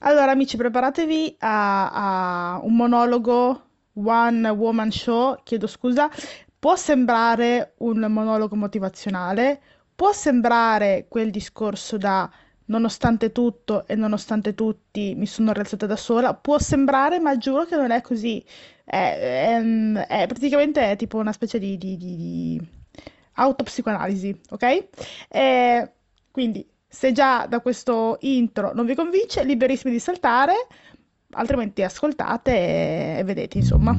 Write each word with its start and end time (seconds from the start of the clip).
Allora, 0.00 0.30
amici, 0.32 0.56
preparatevi 0.56 1.36
a, 1.40 2.54
a 2.54 2.60
un 2.62 2.76
monologo 2.76 3.62
one 3.94 4.48
woman 4.50 4.90
show, 4.92 5.36
chiedo 5.42 5.66
scusa. 5.66 6.08
Può 6.58 6.76
sembrare 6.76 7.74
un 7.78 7.98
monologo 8.08 8.54
motivazionale, 8.56 9.60
può 9.94 10.12
sembrare 10.12 11.06
quel 11.08 11.30
discorso 11.30 11.96
da 11.96 12.28
nonostante 12.66 13.32
tutto 13.32 13.86
e 13.86 13.94
nonostante 13.94 14.54
tutti 14.54 15.14
mi 15.16 15.26
sono 15.26 15.52
rialzata 15.52 15.86
da 15.86 15.96
sola, 15.96 16.34
può 16.34 16.58
sembrare, 16.58 17.18
ma 17.20 17.36
giuro 17.36 17.64
che 17.64 17.76
non 17.76 17.90
è 17.90 18.00
così. 18.00 18.44
È, 18.84 19.56
è- 19.56 20.06
è 20.06 20.26
praticamente 20.26 20.90
è 20.92 20.96
tipo 20.96 21.18
una 21.18 21.32
specie 21.32 21.58
di, 21.58 21.76
di, 21.76 21.96
di, 21.96 22.16
di 22.16 22.68
autopsicoanalisi, 23.34 24.40
ok? 24.50 24.88
E 25.28 25.92
quindi, 26.30 26.66
se 26.88 27.12
già 27.12 27.46
da 27.46 27.60
questo 27.60 28.16
intro 28.20 28.72
non 28.74 28.86
vi 28.86 28.94
convince, 28.94 29.44
liberissimi 29.44 29.92
di 29.92 29.98
saltare, 29.98 30.66
altrimenti 31.32 31.82
ascoltate 31.82 32.50
e, 32.50 33.18
e 33.18 33.24
vedete, 33.24 33.58
insomma. 33.58 33.96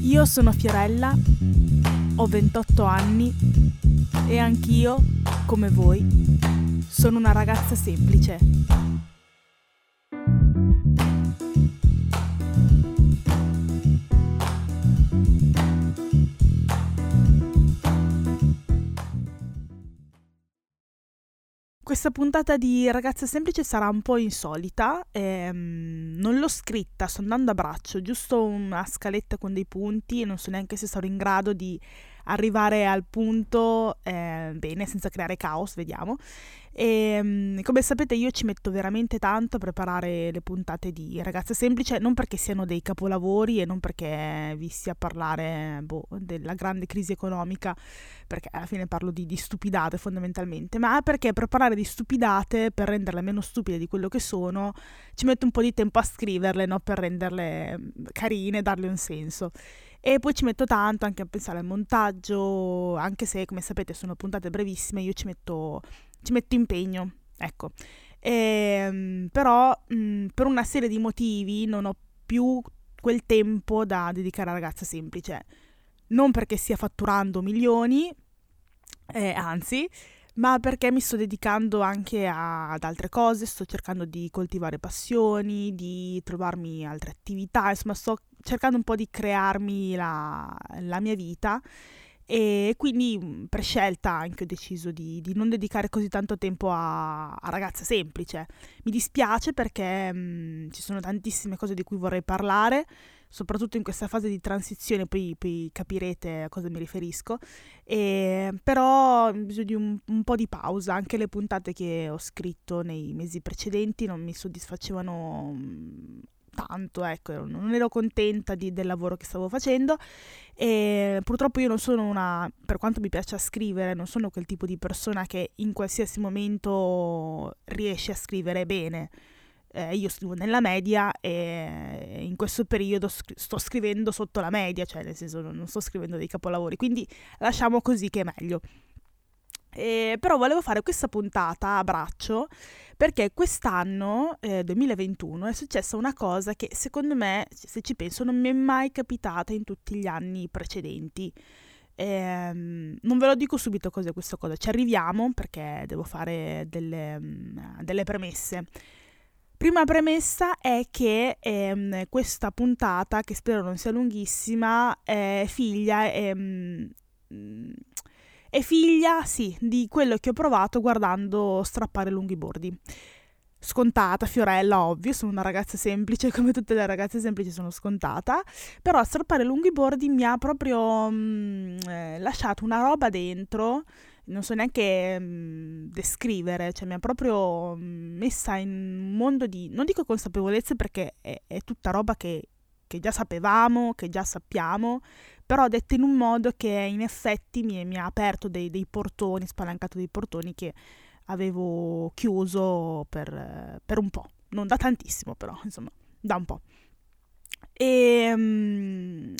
Io 0.00 0.24
sono 0.24 0.52
Fiorella, 0.52 1.14
ho 2.16 2.26
28 2.26 2.82
anni 2.82 3.34
e 4.26 4.38
anch'io, 4.38 4.96
come 5.44 5.68
voi, 5.68 6.04
sono 6.88 7.18
una 7.18 7.32
ragazza 7.32 7.74
semplice. 7.74 8.38
Questa 21.98 22.14
puntata 22.14 22.56
di 22.56 22.88
Ragazza 22.92 23.26
Semplice 23.26 23.64
sarà 23.64 23.88
un 23.88 24.02
po' 24.02 24.18
insolita, 24.18 25.04
ehm, 25.10 26.14
non 26.18 26.38
l'ho 26.38 26.46
scritta, 26.46 27.08
sto 27.08 27.22
andando 27.22 27.50
a 27.50 27.54
braccio, 27.54 28.00
giusto 28.00 28.44
una 28.44 28.86
scaletta 28.86 29.36
con 29.36 29.52
dei 29.52 29.66
punti 29.66 30.20
e 30.20 30.24
non 30.24 30.38
so 30.38 30.52
neanche 30.52 30.76
se 30.76 30.86
sarò 30.86 31.08
in 31.08 31.16
grado 31.16 31.52
di 31.52 31.76
arrivare 32.28 32.86
al 32.86 33.04
punto 33.08 33.98
eh, 34.02 34.52
bene, 34.54 34.86
senza 34.86 35.08
creare 35.08 35.36
caos, 35.36 35.74
vediamo. 35.74 36.16
E 36.78 37.20
mm, 37.20 37.58
come 37.62 37.82
sapete 37.82 38.14
io 38.14 38.30
ci 38.30 38.44
metto 38.44 38.70
veramente 38.70 39.18
tanto 39.18 39.56
a 39.56 39.58
preparare 39.58 40.30
le 40.30 40.40
puntate 40.42 40.92
di 40.92 41.20
Ragazza 41.20 41.52
Semplice, 41.52 41.98
non 41.98 42.14
perché 42.14 42.36
siano 42.36 42.64
dei 42.64 42.82
capolavori 42.82 43.60
e 43.60 43.64
non 43.64 43.80
perché 43.80 44.54
vi 44.56 44.68
sia 44.68 44.92
a 44.92 44.96
parlare 44.96 45.80
boh, 45.82 46.06
della 46.08 46.54
grande 46.54 46.86
crisi 46.86 47.10
economica, 47.10 47.74
perché 48.28 48.48
alla 48.52 48.66
fine 48.66 48.86
parlo 48.86 49.10
di, 49.10 49.26
di 49.26 49.34
stupidate 49.34 49.98
fondamentalmente, 49.98 50.78
ma 50.78 51.00
perché 51.02 51.32
preparare 51.32 51.74
di 51.74 51.82
stupidate 51.82 52.70
per 52.70 52.86
renderle 52.86 53.22
meno 53.22 53.40
stupide 53.40 53.76
di 53.76 53.88
quello 53.88 54.06
che 54.06 54.20
sono, 54.20 54.72
ci 55.14 55.24
metto 55.24 55.46
un 55.46 55.50
po' 55.50 55.62
di 55.62 55.74
tempo 55.74 55.98
a 55.98 56.02
scriverle, 56.04 56.64
no? 56.66 56.78
per 56.78 56.98
renderle 57.00 57.76
mm, 57.76 57.88
carine, 58.12 58.62
darle 58.62 58.86
un 58.86 58.96
senso. 58.96 59.50
E 60.00 60.18
poi 60.20 60.32
ci 60.34 60.44
metto 60.44 60.64
tanto 60.64 61.04
anche 61.06 61.22
a 61.22 61.26
pensare 61.26 61.58
al 61.58 61.64
montaggio, 61.64 62.96
anche 62.96 63.26
se 63.26 63.44
come 63.44 63.60
sapete 63.60 63.92
sono 63.94 64.14
puntate 64.14 64.48
brevissime, 64.50 65.02
io 65.02 65.12
ci 65.12 65.26
metto, 65.26 65.82
ci 66.22 66.32
metto 66.32 66.54
impegno, 66.54 67.12
ecco. 67.36 67.70
Ehm, 68.20 69.28
però 69.32 69.72
mh, 69.88 70.26
per 70.34 70.46
una 70.46 70.64
serie 70.64 70.88
di 70.88 70.98
motivi 70.98 71.66
non 71.66 71.84
ho 71.84 71.94
più 72.24 72.60
quel 73.00 73.24
tempo 73.26 73.84
da 73.84 74.10
dedicare 74.12 74.50
a 74.50 74.54
ragazza 74.54 74.84
semplice. 74.84 75.44
Non 76.08 76.30
perché 76.30 76.56
stia 76.56 76.76
fatturando 76.76 77.42
milioni, 77.42 78.10
eh, 79.12 79.30
anzi, 79.32 79.88
ma 80.34 80.58
perché 80.58 80.90
mi 80.92 81.00
sto 81.00 81.16
dedicando 81.16 81.80
anche 81.80 82.26
a- 82.26 82.70
ad 82.70 82.84
altre 82.84 83.08
cose, 83.08 83.46
sto 83.46 83.64
cercando 83.64 84.04
di 84.04 84.28
coltivare 84.30 84.78
passioni, 84.78 85.74
di 85.74 86.20
trovarmi 86.24 86.86
altre 86.86 87.10
attività, 87.10 87.70
insomma 87.70 87.94
sto 87.94 88.18
cercando 88.42 88.76
un 88.76 88.82
po' 88.82 88.96
di 88.96 89.08
crearmi 89.10 89.94
la, 89.94 90.56
la 90.80 91.00
mia 91.00 91.14
vita 91.14 91.60
e 92.30 92.74
quindi 92.76 93.16
mh, 93.16 93.46
per 93.48 93.62
scelta 93.62 94.10
anche 94.10 94.42
ho 94.42 94.46
deciso 94.46 94.92
di, 94.92 95.22
di 95.22 95.32
non 95.34 95.48
dedicare 95.48 95.88
così 95.88 96.08
tanto 96.08 96.36
tempo 96.36 96.70
a, 96.70 97.32
a 97.32 97.48
ragazza 97.48 97.84
semplice. 97.84 98.46
Mi 98.84 98.90
dispiace 98.90 99.54
perché 99.54 100.12
mh, 100.12 100.70
ci 100.70 100.82
sono 100.82 101.00
tantissime 101.00 101.56
cose 101.56 101.72
di 101.72 101.82
cui 101.82 101.96
vorrei 101.96 102.22
parlare, 102.22 102.84
soprattutto 103.30 103.78
in 103.78 103.82
questa 103.82 104.08
fase 104.08 104.28
di 104.28 104.40
transizione, 104.40 105.06
poi, 105.06 105.36
poi 105.38 105.70
capirete 105.72 106.42
a 106.42 106.48
cosa 106.50 106.68
mi 106.68 106.78
riferisco. 106.78 107.38
E, 107.82 108.52
però 108.62 109.28
ho 109.28 109.32
bisogno 109.32 109.64
di 109.64 109.74
un, 109.74 109.98
un 110.08 110.22
po' 110.22 110.36
di 110.36 110.48
pausa, 110.48 110.92
anche 110.92 111.16
le 111.16 111.28
puntate 111.28 111.72
che 111.72 112.10
ho 112.10 112.18
scritto 112.18 112.82
nei 112.82 113.14
mesi 113.14 113.40
precedenti 113.40 114.04
non 114.04 114.22
mi 114.22 114.34
soddisfacevano 114.34 115.54
mm, 115.54 116.18
tanto, 116.66 117.04
ecco, 117.04 117.46
non 117.46 117.72
ero 117.72 117.88
contenta 117.88 118.54
di- 118.54 118.72
del 118.72 118.86
lavoro 118.86 119.16
che 119.16 119.24
stavo 119.24 119.48
facendo 119.48 119.96
e 120.54 121.20
purtroppo 121.22 121.60
io 121.60 121.68
non 121.68 121.78
sono 121.78 122.08
una, 122.08 122.50
per 122.64 122.78
quanto 122.78 123.00
mi 123.00 123.08
piaccia 123.08 123.38
scrivere, 123.38 123.94
non 123.94 124.06
sono 124.06 124.30
quel 124.30 124.44
tipo 124.44 124.66
di 124.66 124.76
persona 124.76 125.24
che 125.26 125.52
in 125.56 125.72
qualsiasi 125.72 126.18
momento 126.18 127.56
riesce 127.66 128.12
a 128.12 128.16
scrivere 128.16 128.66
bene. 128.66 129.10
Eh, 129.70 129.94
io 129.94 130.08
scrivo 130.08 130.32
nella 130.32 130.60
media 130.60 131.12
e 131.20 132.20
in 132.20 132.36
questo 132.36 132.64
periodo 132.64 133.06
scri- 133.06 133.38
sto 133.38 133.58
scrivendo 133.58 134.10
sotto 134.10 134.40
la 134.40 134.50
media, 134.50 134.84
cioè 134.86 135.04
nel 135.04 135.14
senso 135.14 135.42
non 135.42 135.66
sto 135.66 135.80
scrivendo 135.80 136.16
dei 136.16 136.26
capolavori, 136.26 136.76
quindi 136.76 137.06
lasciamo 137.38 137.80
così 137.82 138.08
che 138.08 138.22
è 138.22 138.24
meglio. 138.24 138.60
Eh, 139.70 140.16
però 140.18 140.36
volevo 140.38 140.62
fare 140.62 140.82
questa 140.82 141.08
puntata 141.08 141.78
a 141.78 141.84
braccio 141.84 142.48
perché 142.96 143.30
quest'anno, 143.32 144.36
eh, 144.40 144.64
2021, 144.64 145.46
è 145.46 145.52
successa 145.52 145.96
una 145.96 146.12
cosa 146.12 146.54
che 146.54 146.68
secondo 146.72 147.14
me, 147.14 147.46
se 147.50 147.80
ci 147.80 147.94
penso, 147.94 148.24
non 148.24 148.40
mi 148.40 148.48
è 148.48 148.52
mai 148.52 148.90
capitata 148.90 149.52
in 149.52 149.64
tutti 149.64 149.94
gli 149.96 150.06
anni 150.06 150.48
precedenti. 150.48 151.32
Ehm, 151.94 152.96
non 153.02 153.18
ve 153.18 153.26
lo 153.26 153.34
dico 153.34 153.56
subito 153.56 153.90
cos'è 153.90 154.12
questa 154.12 154.36
cosa, 154.36 154.56
ci 154.56 154.68
arriviamo 154.68 155.32
perché 155.32 155.84
devo 155.86 156.04
fare 156.04 156.66
delle, 156.68 157.18
mm, 157.20 157.80
delle 157.82 158.04
premesse. 158.04 158.64
Prima 159.56 159.84
premessa 159.84 160.56
è 160.60 160.82
che 160.90 161.36
ehm, 161.40 162.04
questa 162.08 162.50
puntata, 162.52 163.22
che 163.22 163.34
spero 163.34 163.62
non 163.62 163.76
sia 163.76 163.90
lunghissima, 163.90 165.02
è 165.02 165.44
figlia, 165.48 166.10
ehm, 166.12 166.88
è 168.50 168.60
figlia, 168.60 169.24
sì, 169.24 169.56
di 169.60 169.86
quello 169.88 170.16
che 170.16 170.30
ho 170.30 170.32
provato 170.32 170.80
guardando 170.80 171.62
strappare 171.64 172.10
lunghi 172.10 172.36
bordi. 172.36 172.76
Scontata, 173.60 174.24
Fiorella, 174.26 174.84
ovvio, 174.84 175.12
sono 175.12 175.32
una 175.32 175.42
ragazza 175.42 175.76
semplice, 175.76 176.30
come 176.32 176.52
tutte 176.52 176.74
le 176.74 176.86
ragazze 176.86 177.20
semplici 177.20 177.50
sono 177.50 177.70
scontata, 177.70 178.42
però 178.80 179.02
strappare 179.02 179.44
lunghi 179.44 179.72
bordi 179.72 180.08
mi 180.08 180.24
ha 180.24 180.38
proprio 180.38 181.10
mm, 181.10 181.78
eh, 181.88 182.18
lasciato 182.20 182.64
una 182.64 182.80
roba 182.80 183.08
dentro, 183.08 183.82
non 184.26 184.42
so 184.42 184.54
neanche 184.54 185.18
mm, 185.18 185.86
descrivere, 185.90 186.72
cioè 186.72 186.86
mi 186.86 186.94
ha 186.94 186.98
proprio 186.98 187.76
mm, 187.76 188.16
messa 188.16 188.56
in 188.56 188.70
un 188.70 189.16
mondo 189.16 189.46
di, 189.46 189.68
non 189.70 189.84
dico 189.84 190.04
consapevolezze 190.04 190.76
perché 190.76 191.16
è, 191.20 191.42
è 191.46 191.58
tutta 191.60 191.90
roba 191.90 192.14
che, 192.14 192.48
che 192.86 193.00
già 193.00 193.10
sapevamo, 193.10 193.92
che 193.94 194.08
già 194.08 194.22
sappiamo, 194.24 195.00
però 195.48 195.66
dette 195.66 195.94
in 195.94 196.02
un 196.02 196.14
modo 196.14 196.52
che 196.54 196.68
in 196.68 197.00
effetti 197.00 197.62
mi, 197.62 197.82
mi 197.86 197.96
ha 197.96 198.04
aperto 198.04 198.50
dei, 198.50 198.68
dei 198.68 198.84
portoni, 198.84 199.46
spalancato 199.46 199.96
dei 199.96 200.06
portoni 200.06 200.54
che 200.54 200.74
avevo 201.24 202.10
chiuso 202.12 203.06
per, 203.08 203.80
per 203.82 203.96
un 203.96 204.10
po', 204.10 204.26
non 204.50 204.66
da 204.66 204.76
tantissimo 204.76 205.34
però, 205.34 205.58
insomma, 205.64 205.90
da 206.20 206.36
un 206.36 206.44
po'. 206.44 206.60
E, 207.72 208.30
mm, 208.36 209.34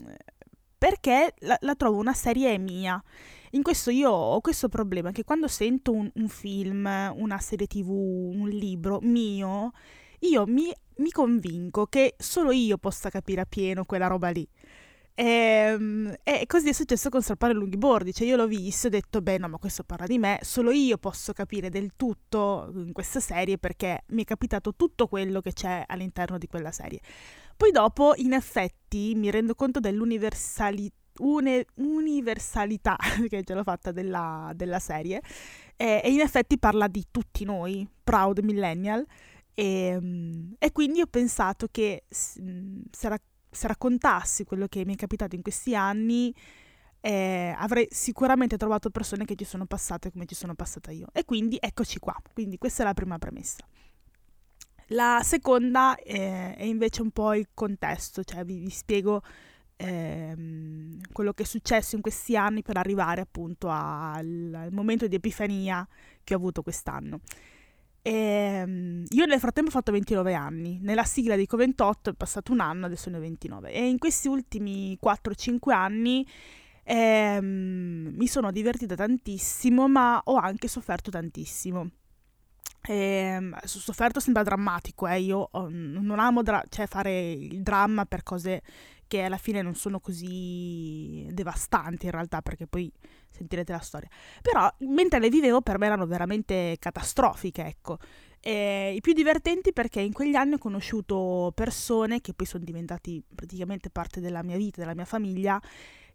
perché 0.79 1.35
la, 1.41 1.59
la 1.61 1.75
trovo 1.75 1.99
una 1.99 2.15
serie 2.15 2.57
mia. 2.57 3.03
In 3.51 3.63
questo 3.63 3.91
io 3.91 4.11
ho 4.11 4.41
questo 4.41 4.71
problema 4.71 5.11
che 5.11 5.25
quando 5.25 5.47
sento 5.47 5.93
un, 5.93 6.11
un 6.15 6.29
film, 6.29 6.87
una 7.17 7.39
serie 7.39 7.67
tv, 7.67 7.91
un 7.91 8.49
libro 8.49 8.99
mio, 9.03 9.73
io 10.21 10.47
mi, 10.47 10.73
mi 10.97 11.11
convinco 11.11 11.85
che 11.85 12.15
solo 12.17 12.51
io 12.51 12.79
possa 12.79 13.11
capire 13.11 13.43
appieno 13.43 13.85
quella 13.85 14.07
roba 14.07 14.31
lì. 14.31 14.49
Ehm, 15.21 16.15
E, 16.23 16.45
così 16.47 16.69
è 16.69 16.73
successo 16.73 17.09
con 17.09 17.21
Strappare 17.23 17.53
lunghi 17.53 17.77
bordi, 17.77 18.13
cioè 18.13 18.27
io 18.29 18.37
l'ho 18.37 18.47
visto 18.47 18.87
e 18.87 18.91
ho 18.91 18.93
detto, 18.93 19.21
beh 19.21 19.39
no, 19.39 19.49
ma 19.49 19.59
questo 19.59 19.83
parla 19.83 20.07
di 20.07 20.17
me, 20.19 20.39
solo 20.43 20.71
io 20.71 20.97
posso 20.97 21.33
capire 21.33 21.71
del 21.71 21.93
tutto 21.97 22.71
in 22.77 22.93
questa 22.93 23.19
serie 23.19 23.59
perché 23.59 24.05
mi 24.09 24.23
è 24.23 24.25
capitato 24.25 24.75
tutto 24.77 25.09
quello 25.09 25.41
che 25.41 25.53
c'è 25.53 25.83
all'interno 25.89 26.39
di 26.39 26.47
quella 26.47 26.71
serie. 26.71 27.01
Poi 27.57 27.73
dopo, 27.73 28.13
in 28.17 28.33
effetti, 28.33 29.15
mi 29.17 29.31
rendo 29.31 29.55
conto 29.55 29.81
dell'universalità 29.81 30.95
universalità 31.21 32.97
che 33.29 33.43
ce 33.43 33.53
l'ho 33.55 33.65
fatta 33.65 33.91
della, 33.91 34.53
della 34.55 34.79
serie 34.79 35.21
e, 35.77 36.01
e 36.05 36.13
in 36.13 36.21
effetti 36.21 36.59
parla 36.61 36.87
di 36.87 37.07
tutti 37.11 37.45
noi, 37.45 37.85
proud 38.05 38.39
millennial 38.39 39.05
e, 39.53 39.99
mm, 40.01 40.53
e 40.59 40.71
quindi 40.73 41.01
ho 41.01 41.07
pensato 41.07 41.67
che 41.73 42.05
s- 42.09 42.39
mm, 42.41 42.83
se, 43.51 43.67
ra- 43.67 43.75
se 43.75 43.79
raccontassi 43.79 44.45
quello 44.45 44.67
che 44.67 44.85
mi 44.85 44.95
è 44.95 44.97
capitato 44.97 45.35
in 45.35 45.43
questi 45.43 45.75
anni, 45.75 46.35
eh, 47.01 47.55
avrei 47.57 47.87
sicuramente 47.91 48.57
trovato 48.57 48.91
persone 48.91 49.25
che 49.25 49.35
ci 49.35 49.45
sono 49.45 49.67
passate 49.67 50.11
come 50.11 50.27
ci 50.27 50.35
sono 50.35 50.55
passata 50.55 50.91
io. 50.91 51.09
E 51.13 51.25
quindi 51.25 51.57
eccoci 51.61 51.99
qua. 51.99 52.17
Quindi 52.33 52.59
questa 52.59 52.83
è 52.83 52.87
la 52.87 52.95
prima 52.95 53.19
premessa. 53.19 53.65
La 54.93 55.21
seconda 55.23 55.97
eh, 55.97 56.55
è 56.57 56.65
invece 56.65 57.03
un 57.03 57.11
po' 57.11 57.35
il 57.35 57.49
contesto, 57.53 58.25
cioè 58.25 58.45
vi, 58.45 58.59
vi 58.59 58.71
spiego 58.71 59.23
ehm, 59.77 60.99
quello 61.13 61.33
che 61.35 61.43
è 61.43 61.47
successo 61.47 61.95
in 61.95 62.01
questi 62.01 62.37
anni 62.37 62.63
per 62.63 62.79
arrivare 62.79 63.21
appunto 63.21 63.69
al, 63.69 64.53
al 64.55 64.73
momento 64.73 65.07
di 65.07 65.15
epifania 65.15 65.87
che 66.25 66.35
ho 66.35 66.37
avuto 66.39 66.63
quest'anno. 66.63 67.21
E, 68.03 68.11
ehm, 68.11 69.05
io 69.11 69.27
nel 69.27 69.39
frattempo 69.39 69.71
ho 69.71 69.73
fatto 69.73 69.93
29 69.93 70.35
anni, 70.35 70.79
nella 70.83 71.05
sigla 71.05 71.37
di 71.37 71.47
Coventotto 71.47 72.11
è 72.11 72.15
passato 72.15 72.53
un 72.53 72.61
anno, 72.61 72.87
adesso 72.87 73.11
ne 73.11 73.17
ho 73.17 73.21
29 73.21 73.73
e 73.73 73.89
in 73.89 73.99
questi 73.99 74.29
ultimi 74.29 74.99
4-5 75.03 75.73
anni 75.73 76.27
ehm, 76.85 78.15
mi 78.17 78.27
sono 78.27 78.51
divertita 78.51 78.95
tantissimo 78.95 79.89
ma 79.89 80.21
ho 80.25 80.37
anche 80.37 80.69
sofferto 80.69 81.11
tantissimo. 81.11 81.91
E, 82.83 82.95
ehm, 82.95 83.59
sofferto 83.65 84.21
sembra 84.21 84.43
drammatico, 84.43 85.07
eh? 85.07 85.21
io 85.21 85.49
oh, 85.51 85.69
non 85.69 86.19
amo 86.19 86.43
dra- 86.43 86.65
cioè 86.69 86.87
fare 86.87 87.33
il 87.33 87.63
dramma 87.63 88.07
per 88.07 88.23
cose 88.23 88.63
che 89.09 89.23
alla 89.23 89.39
fine 89.39 89.63
non 89.63 89.75
sono 89.75 89.99
così 89.99 91.27
devastanti 91.31 92.07
in 92.07 92.13
realtà, 92.13 92.41
perché 92.43 92.69
poi 92.69 92.93
sentirete 93.29 93.73
la 93.73 93.81
storia. 93.81 94.09
Però 94.41 94.73
mentre 94.81 95.19
le 95.19 95.31
vivevo 95.31 95.61
per 95.63 95.79
me 95.79 95.87
erano 95.87 96.07
veramente 96.07 96.77
catastrofiche, 96.79 97.65
ecco. 97.65 97.99
E 98.41 98.93
I 98.95 99.01
più 99.01 99.15
divertenti 99.15 99.73
perché 99.73 100.01
in 100.01 100.13
quegli 100.13 100.37
anni 100.37 100.55
ho 100.55 100.59
conosciuto 100.59 101.51
persone 101.55 102.21
che 102.21 102.35
poi 102.35 102.47
sono 102.47 102.63
diventati 102.63 103.21
praticamente 103.35 103.91
parte 103.91 104.21
della 104.21 104.45
mia 104.45 104.57
vita, 104.57 104.81
della 104.81 104.95
mia 104.95 105.05
famiglia, 105.05 105.61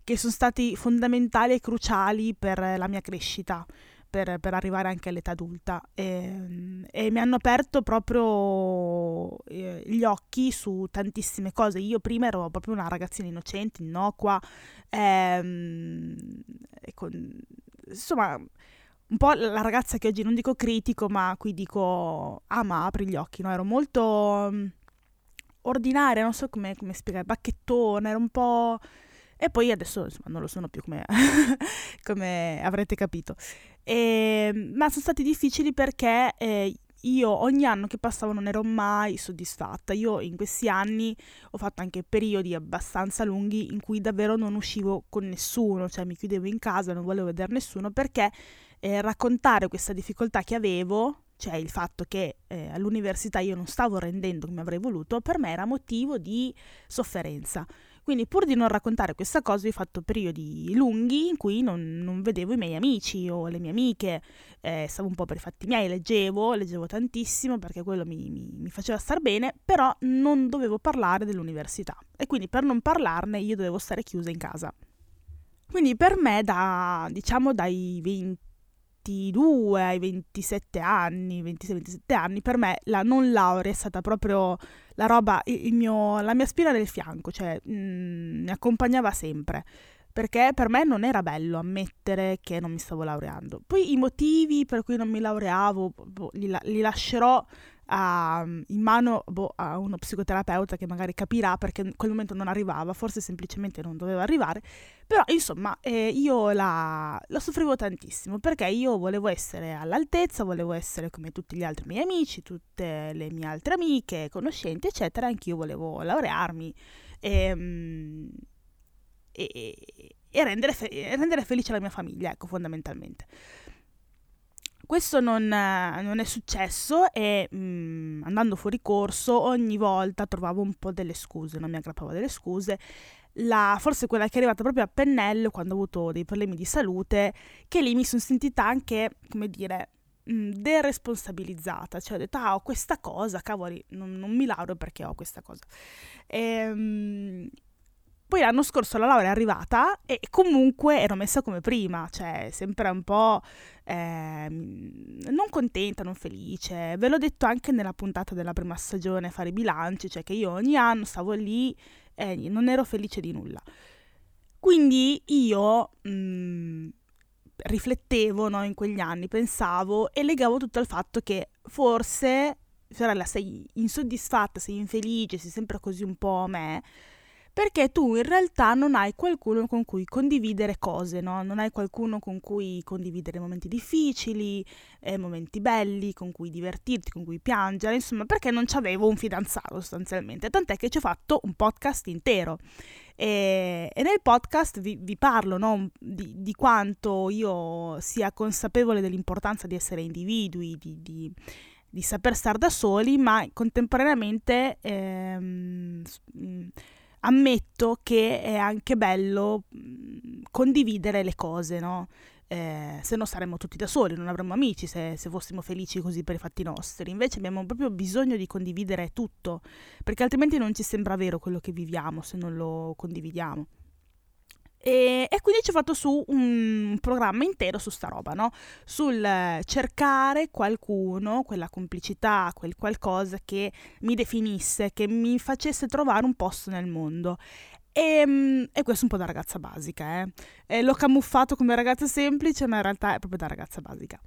che 0.04 0.18
sono 0.18 0.32
stati 0.32 0.76
fondamentali 0.76 1.54
e 1.54 1.60
cruciali 1.60 2.34
per 2.34 2.60
la 2.60 2.88
mia 2.88 3.02
crescita 3.02 3.66
per, 4.14 4.38
per 4.38 4.54
arrivare 4.54 4.90
anche 4.90 5.10
all'età 5.10 5.32
adulta 5.32 5.82
e, 5.96 6.86
e 6.92 7.10
mi 7.10 7.18
hanno 7.18 7.38
aperto 7.38 7.82
proprio 7.82 9.40
eh, 9.46 9.82
gli 9.88 10.04
occhi 10.04 10.52
su 10.52 10.86
tantissime 10.92 11.52
cose. 11.52 11.80
Io 11.80 12.00
prima 12.00 12.28
ero 12.28 12.48
proprio 12.52 12.76
una 12.76 12.88
ragazzina 12.88 13.28
innocente, 13.28 13.82
innocua, 13.82 14.40
ehm, 14.90 16.16
con, 16.94 17.40
insomma 17.88 18.36
un 18.36 19.18
po' 19.18 19.34
la 19.34 19.62
ragazza 19.62 19.98
che 19.98 20.10
oggi 20.10 20.22
non 20.22 20.36
dico 20.36 20.54
critico, 20.54 21.10
ma 21.10 21.34
qui 21.36 21.56
dico 21.56 22.44
ah 22.46 22.64
ma 22.64 22.86
apri 22.86 23.08
gli 23.08 23.16
occhi, 23.16 23.42
no? 23.42 23.52
Ero 23.52 23.64
molto 23.64 24.50
mm, 24.52 24.66
ordinaria, 25.62 26.22
non 26.22 26.34
so 26.34 26.50
come, 26.50 26.76
come 26.76 26.94
spiegare, 26.94 27.26
bacchettone, 27.26 28.10
ero 28.10 28.20
un 28.20 28.30
po'... 28.30 28.80
E 29.36 29.50
poi 29.50 29.72
adesso 29.72 30.04
insomma, 30.06 30.30
non 30.30 30.42
lo 30.42 30.48
sono 30.48 30.70
più 30.70 30.82
come, 30.84 31.04
come 32.04 32.62
avrete 32.64 32.96
capito. 32.96 33.36
E, 33.84 34.52
ehm, 34.54 34.74
ma 34.76 34.90
sono 34.90 35.02
stati 35.02 35.24
difficili 35.24 35.74
perché 35.74 36.34
eh, 36.38 36.74
io 37.06 37.30
ogni 37.30 37.66
anno 37.66 37.88
che 37.88 37.98
passavo 37.98 38.32
non 38.34 38.48
ero 38.48 38.64
mai 38.64 39.18
soddisfatta. 39.18 39.94
Io 39.94 40.20
in 40.22 40.36
questi 40.36 40.70
anni 40.70 41.16
ho 41.52 41.58
fatto 41.58 41.82
anche 41.82 42.04
periodi 42.04 42.54
abbastanza 42.54 43.24
lunghi 43.24 43.72
in 43.72 43.82
cui 43.82 44.00
davvero 44.00 44.36
non 44.36 44.56
uscivo 44.56 45.04
con 45.10 45.28
nessuno, 45.28 45.90
cioè 45.90 46.06
mi 46.06 46.16
chiudevo 46.16 46.48
in 46.48 46.60
casa, 46.60 46.94
non 46.94 47.04
volevo 47.04 47.28
vedere 47.28 47.52
nessuno 47.54 47.92
perché 47.92 48.32
eh, 48.80 49.02
raccontare 49.02 49.68
questa 49.68 49.94
difficoltà 49.94 50.44
che 50.44 50.56
avevo, 50.56 51.24
cioè 51.36 51.56
il 51.56 51.70
fatto 51.70 52.06
che 52.08 52.38
eh, 52.48 52.70
all'università 52.70 53.40
io 53.40 53.56
non 53.56 53.68
stavo 53.68 53.98
rendendo 53.98 54.48
come 54.48 54.62
avrei 54.62 54.80
voluto, 54.80 55.20
per 55.20 55.40
me 55.40 55.52
era 55.52 55.66
motivo 55.66 56.18
di 56.18 56.54
sofferenza. 56.88 57.66
Quindi 58.04 58.28
pur 58.28 58.46
di 58.46 58.54
non 58.54 58.68
raccontare 58.68 59.16
questa 59.16 59.42
cosa 59.42 59.68
ho 59.68 59.72
fatto 59.72 60.02
periodi 60.02 60.74
lunghi 60.76 61.30
in 61.30 61.38
cui 61.38 61.62
non, 61.62 62.02
non 62.04 62.22
vedevo 62.22 62.52
i 62.54 62.58
miei 62.58 62.76
amici 62.76 63.30
o 63.30 63.48
le 63.48 63.60
mie 63.60 63.70
amiche, 63.70 64.22
eh, 64.60 64.88
stavo 64.90 65.08
un 65.08 65.16
po' 65.16 65.24
per 65.24 65.38
i 65.38 65.40
fatti 65.40 65.68
miei, 65.68 65.88
leggevo, 65.88 66.54
leggevo 66.54 66.86
tantissimo 66.86 67.58
perché 67.60 67.82
quello 67.82 68.06
mi, 68.06 68.30
mi, 68.30 68.50
mi 68.52 68.70
faceva 68.70 68.98
star 68.98 69.22
bene, 69.22 69.56
però 69.64 69.96
non 70.02 70.50
dovevo 70.50 70.80
parlare 70.80 71.26
dell'università 71.26 71.98
e 72.18 72.28
quindi 72.28 72.50
per 72.50 72.64
non 72.64 72.82
parlarne 72.82 73.40
io 73.40 73.56
dovevo 73.56 73.78
stare 73.78 74.04
chiusa 74.04 74.30
in 74.30 74.38
casa. 74.38 74.74
Quindi 75.72 75.96
per 75.96 76.18
me 76.18 76.44
da, 76.44 77.08
diciamo 77.10 77.54
dai 77.54 78.00
20 78.04 78.53
22 79.04 79.82
ai 79.84 80.00
27 80.00 80.80
anni, 80.80 81.44
26-27 81.44 82.14
anni, 82.14 82.42
per 82.42 82.58
me 82.58 82.80
la 82.86 83.02
non 83.04 83.32
laurea 83.32 83.72
è 83.72 83.76
stata 83.76 84.00
proprio 84.00 84.56
la 84.96 85.06
roba, 85.06 85.42
mio, 85.72 86.22
la 86.22 86.34
mia 86.34 86.46
spina 86.46 86.72
del 86.72 86.88
fianco, 86.88 87.32
cioè 87.32 87.60
mh, 87.62 87.74
mm, 87.74 88.44
mi 88.44 88.50
accompagnava 88.50 89.12
sempre. 89.12 89.66
Perché 90.14 90.52
per 90.54 90.70
me 90.70 90.84
non 90.84 91.04
era 91.04 91.24
bello 91.24 91.58
ammettere 91.58 92.38
che 92.40 92.60
non 92.60 92.72
mi 92.72 92.78
stavo 92.78 93.04
laureando. 93.04 93.62
Poi 93.66 93.94
i 93.94 93.98
motivi 93.98 94.64
per 94.64 94.84
cui 94.84 94.96
non 94.96 95.10
mi 95.10 95.20
laureavo 95.20 95.94
boh, 96.06 96.30
li, 96.34 96.56
li 96.66 96.82
lascerò 96.82 97.44
a, 97.88 98.44
in 98.46 98.82
mano 98.82 99.24
boh, 99.26 99.54
a 99.56 99.78
uno 99.78 99.98
psicoterapeuta 99.98 100.78
che 100.78 100.88
magari 100.88 101.14
capirà 101.14 101.58
perché 101.58 101.82
in 101.82 101.96
quel 101.96 102.12
momento 102.12 102.34
non 102.34 102.48
arrivava, 102.48 102.94
forse 102.94 103.22
semplicemente 103.22 103.82
non 103.82 103.98
doveva 103.98 104.22
arrivare, 104.22 104.62
però 105.06 105.24
insomma 105.28 105.78
eh, 105.82 106.08
io 106.08 106.52
la, 106.52 107.20
la, 107.28 107.40
soffrivo 107.40 107.76
tantissimo 107.76 108.40
perché 108.40 108.68
io 108.68 108.98
volevo 108.98 109.28
essere 109.28 109.74
all'altezza, 109.74 110.44
volevo 110.44 110.74
essere 110.74 111.10
come 111.10 111.32
tutti 111.32 111.56
gli 111.56 111.64
altri 111.64 111.86
miei 111.88 112.04
amici, 112.04 112.42
tutte 112.42 113.12
le 113.14 113.32
mie 113.32 113.46
altre 113.46 113.74
amiche, 113.74 114.30
conoscenti, 114.32 114.88
eccetera, 114.88 115.28
anch'io 115.28 115.56
volevo 115.56 116.02
laurearmi 116.02 116.74
ehm, 117.20 118.30
e, 119.32 119.50
e, 119.54 120.16
e 120.30 120.44
rendere, 120.44 120.74
fe- 120.74 121.16
rendere 121.16 121.44
felice 121.44 121.72
la 121.72 121.80
mia 121.80 121.90
famiglia, 121.90 122.32
ecco, 122.32 122.48
fondamentalmente. 122.48 123.26
Questo 124.94 125.20
non, 125.20 125.48
non, 125.48 126.20
è 126.20 126.24
successo 126.24 127.12
e 127.12 127.48
mh, 127.50 127.58
mm, 127.58 128.24
andando 128.26 128.56
fuori 128.56 128.80
corso 128.80 129.42
ogni 129.42 129.76
volta 129.76 130.28
trovavo 130.28 130.62
un 130.62 130.76
po' 130.76 130.92
delle 130.92 131.16
scuse, 131.16 131.58
non 131.58 131.72
mi 131.72 131.78
aggrappavo 131.78 132.12
delle 132.12 132.28
scuse. 132.28 132.78
La, 133.38 133.76
forse 133.80 134.06
quella 134.06 134.28
che 134.28 134.36
è 134.36 134.38
arrivata 134.38 134.62
proprio 134.62 134.84
a 134.84 134.88
pennello 134.94 135.50
quando 135.50 135.74
ho 135.74 135.78
avuto 135.78 136.12
dei 136.12 136.26
problemi 136.26 136.56
di 136.56 136.64
salute, 136.64 137.34
che 137.68 137.82
lì 137.82 137.96
mi 137.96 138.04
sono 138.06 138.22
sentita 138.22 138.68
anche, 138.68 139.10
come 139.30 139.48
dire, 139.48 139.90
mm, 140.32 140.52
deresponsabilizzata, 140.52 142.00
cioè 142.00 142.18
ho 142.18 142.20
detto, 142.20 142.38
ah, 142.38 142.54
ho 142.54 142.62
questa 142.62 143.00
cosa, 143.00 143.42
cavoli, 143.42 143.84
non, 143.90 144.20
non 144.20 144.36
mi 144.36 144.46
lauro 144.46 144.76
perché 144.76 145.06
ho 145.06 145.16
questa 145.16 145.42
cosa. 145.42 145.64
E, 146.28 146.40
ehm, 146.40 147.50
poi 148.34 148.42
l'anno 148.42 148.64
scorso 148.64 148.98
la 148.98 149.06
laurea 149.06 149.28
è 149.28 149.30
arrivata 149.30 150.00
e 150.08 150.20
comunque 150.32 151.00
ero 151.00 151.14
messa 151.14 151.44
come 151.44 151.62
prima, 151.62 152.08
cioè 152.10 152.50
sempre 152.52 152.90
un 152.90 153.04
po' 153.04 153.44
eh, 153.84 154.48
non 154.50 155.50
contenta, 155.52 156.02
non 156.02 156.16
felice. 156.16 156.96
Ve 156.98 157.10
l'ho 157.10 157.20
detto 157.20 157.46
anche 157.46 157.72
nella 157.72 157.94
puntata 157.94 158.34
della 158.34 158.54
prima 158.54 158.74
stagione, 158.74 159.30
fare 159.30 159.50
i 159.50 159.52
bilanci, 159.52 160.10
cioè 160.10 160.24
che 160.24 160.34
io 160.34 160.50
ogni 160.50 160.76
anno 160.76 161.06
stavo 161.06 161.34
lì 161.34 161.78
e 162.16 162.50
non 162.50 162.70
ero 162.70 162.84
felice 162.84 163.22
di 163.22 163.32
nulla. 163.32 163.62
Quindi 164.58 165.22
io 165.26 165.92
mh, 166.02 166.10
mm, 166.10 166.90
riflettevo 167.56 168.50
no, 168.50 168.64
in 168.64 168.74
quegli 168.74 169.00
anni, 169.00 169.28
pensavo 169.28 170.12
e 170.12 170.24
legavo 170.24 170.58
tutto 170.58 170.80
al 170.80 170.88
fatto 170.88 171.20
che 171.20 171.50
forse, 171.62 172.58
sorella, 172.90 173.26
sei 173.26 173.64
insoddisfatta, 173.74 174.60
sei 174.60 174.78
infelice, 174.78 175.38
sei 175.38 175.52
sempre 175.52 175.80
così 175.80 176.04
un 176.04 176.16
po' 176.16 176.46
me 176.48 176.82
perché 177.54 177.92
tu 177.92 178.16
in 178.16 178.24
realtà 178.24 178.74
non 178.74 178.96
hai 178.96 179.14
qualcuno 179.16 179.68
con 179.68 179.86
cui 179.86 180.06
condividere 180.06 180.78
cose, 180.80 181.22
no? 181.22 181.44
Non 181.44 181.60
hai 181.60 181.70
qualcuno 181.70 182.18
con 182.18 182.40
cui 182.40 182.82
condividere 182.84 183.40
momenti 183.40 183.68
difficili, 183.68 184.66
eh, 185.00 185.20
momenti 185.20 185.62
belli, 185.62 186.14
con 186.14 186.32
cui 186.32 186.50
divertirti, 186.50 187.12
con 187.12 187.24
cui 187.24 187.40
piangere, 187.40 187.94
insomma, 187.94 188.26
perché 188.26 188.50
non 188.50 188.66
avevo 188.74 189.08
un 189.08 189.16
fidanzato 189.18 189.76
sostanzialmente, 189.76 190.50
tant'è 190.50 190.78
che 190.78 190.90
ci 190.90 190.98
ho 190.98 191.02
fatto 191.02 191.42
un 191.44 191.54
podcast 191.54 192.08
intero. 192.08 192.58
E, 193.16 193.92
e 193.94 194.02
nel 194.02 194.22
podcast 194.24 194.80
vi, 194.80 194.98
vi 195.00 195.16
parlo 195.16 195.60
no? 195.60 195.92
di, 196.00 196.42
di, 196.42 196.54
quanto 196.54 197.30
io 197.30 198.00
sia 198.00 198.32
consapevole 198.32 199.02
dell'importanza 199.02 199.68
di 199.68 199.76
essere 199.76 200.02
individui, 200.02 200.76
di, 200.80 201.00
di 201.04 201.32
di 201.94 202.02
saper 202.02 202.36
stare 202.36 202.58
da 202.58 202.72
soli, 202.72 203.20
ma 203.20 203.48
contemporaneamente 203.54 204.80
ehm, 204.82 206.02
ammetto 207.26 208.00
che 208.02 208.42
è 208.42 208.56
anche 208.56 208.96
bello 208.96 209.64
condividere 210.52 211.24
le 211.24 211.36
cose, 211.36 211.80
no? 211.80 212.08
Eh, 212.48 213.00
se 213.02 213.16
no 213.16 213.26
saremmo 213.26 213.58
tutti 213.58 213.78
da 213.78 213.88
soli, 213.88 214.16
non 214.16 214.28
avremmo 214.28 214.54
amici 214.54 214.86
se, 214.86 215.16
se, 215.18 215.30
fossimo 215.30 215.62
felici 215.62 216.00
così 216.02 216.24
per 216.24 216.36
i 216.36 216.38
fatti 216.38 216.62
nostri. 216.62 217.10
Invece 217.10 217.40
abbiamo 217.40 217.66
proprio 217.66 217.90
bisogno 217.90 218.36
di 218.36 218.46
condividere 218.46 219.10
tutto, 219.14 219.62
perché 220.04 220.24
altrimenti 220.24 220.58
non 220.58 220.74
ci 220.74 220.84
sembra 220.84 221.16
vero 221.16 221.40
quello 221.40 221.60
che 221.60 221.72
viviamo 221.72 222.22
se 222.22 222.38
non 222.38 222.56
lo 222.56 222.94
condividiamo. 222.96 223.68
E, 224.86 225.28
e, 225.30 225.40
quindi 225.40 225.62
ci 225.64 225.70
ho 225.70 225.74
fatto 225.74 225.94
su 225.94 226.26
un 226.28 226.98
programma 227.00 227.46
intero 227.46 227.78
su 227.78 227.90
sta 227.90 228.10
roba, 228.10 228.34
no? 228.34 228.52
Sul 228.84 229.26
cercare 229.64 230.50
qualcuno, 230.52 231.44
quella 231.44 231.70
complicità, 231.70 232.52
quel 232.54 232.76
qualcosa 232.76 233.38
che 233.46 233.72
mi 234.02 234.14
definisse, 234.14 234.92
che 234.92 235.08
mi 235.08 235.40
facesse 235.40 235.88
trovare 235.88 236.26
un 236.26 236.34
posto 236.34 236.70
nel 236.70 236.86
mondo. 236.86 237.38
E, 237.94 238.02
ehm, 238.02 238.70
e, 238.74 238.84
questo 238.84 239.02
è 239.02 239.04
un 239.04 239.08
po' 239.08 239.18
da 239.18 239.26
ragazza 239.26 239.58
basica, 239.58 240.22
eh. 240.22 240.34
E 240.66 240.82
l'ho 240.82 240.94
camuffato 240.96 241.56
come 241.56 241.76
ragazza 241.76 242.06
semplice, 242.06 242.68
ma 242.68 242.76
in 242.76 242.82
realtà 242.82 243.16
è 243.16 243.20
proprio 243.20 243.38
da 243.38 243.48
ragazza 243.48 243.80
basica. 243.80 244.20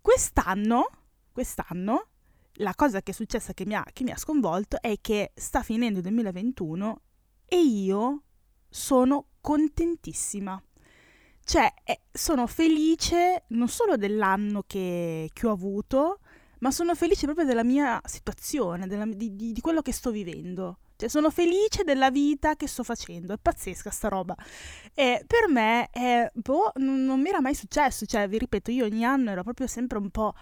Quest'anno, 0.00 0.88
quest'anno, 1.30 2.06
la 2.54 2.74
cosa 2.74 3.02
che 3.02 3.10
è 3.10 3.14
successa 3.14 3.52
che 3.52 3.66
mi, 3.66 3.74
ha, 3.74 3.84
che 3.92 4.04
mi 4.04 4.12
ha 4.12 4.16
sconvolto 4.16 4.80
è 4.80 4.94
che 5.02 5.32
sta 5.34 5.62
finendo 5.62 5.98
il 5.98 6.04
2021 6.04 7.00
e 7.44 7.60
io 7.60 8.22
sono 8.70 9.26
contentissima. 9.40 10.62
Cioè, 11.42 11.72
eh, 11.84 12.02
sono 12.12 12.46
felice 12.46 13.44
non 13.48 13.68
solo 13.68 13.96
dell'anno 13.96 14.62
che, 14.66 15.30
che, 15.32 15.46
ho 15.46 15.50
avuto, 15.50 16.20
ma 16.60 16.70
sono 16.70 16.94
felice 16.94 17.24
proprio 17.24 17.44
della 17.44 17.64
mia 17.64 18.00
situazione, 18.04 18.86
della, 18.86 19.04
di, 19.04 19.34
di, 19.34 19.52
di, 19.52 19.60
quello 19.60 19.82
che 19.82 19.92
sto 19.92 20.12
vivendo. 20.12 20.78
Cioè, 20.94 21.08
sono 21.08 21.30
felice 21.30 21.82
della 21.82 22.10
vita 22.10 22.54
che 22.54 22.68
sto 22.68 22.84
facendo. 22.84 23.32
È 23.32 23.38
pazzesca 23.40 23.90
sta 23.90 24.08
roba. 24.08 24.36
E 24.94 25.24
per 25.26 25.48
me, 25.48 25.88
è, 25.90 26.30
boh, 26.34 26.72
non, 26.76 27.04
non 27.04 27.20
mi 27.20 27.30
era 27.30 27.40
mai 27.40 27.54
successo. 27.54 28.06
Cioè, 28.06 28.28
vi 28.28 28.38
ripeto, 28.38 28.70
io 28.70 28.84
ogni 28.84 29.04
anno 29.04 29.30
ero 29.30 29.42
proprio 29.42 29.66
sempre 29.66 29.98
un 29.98 30.10
po' 30.10 30.34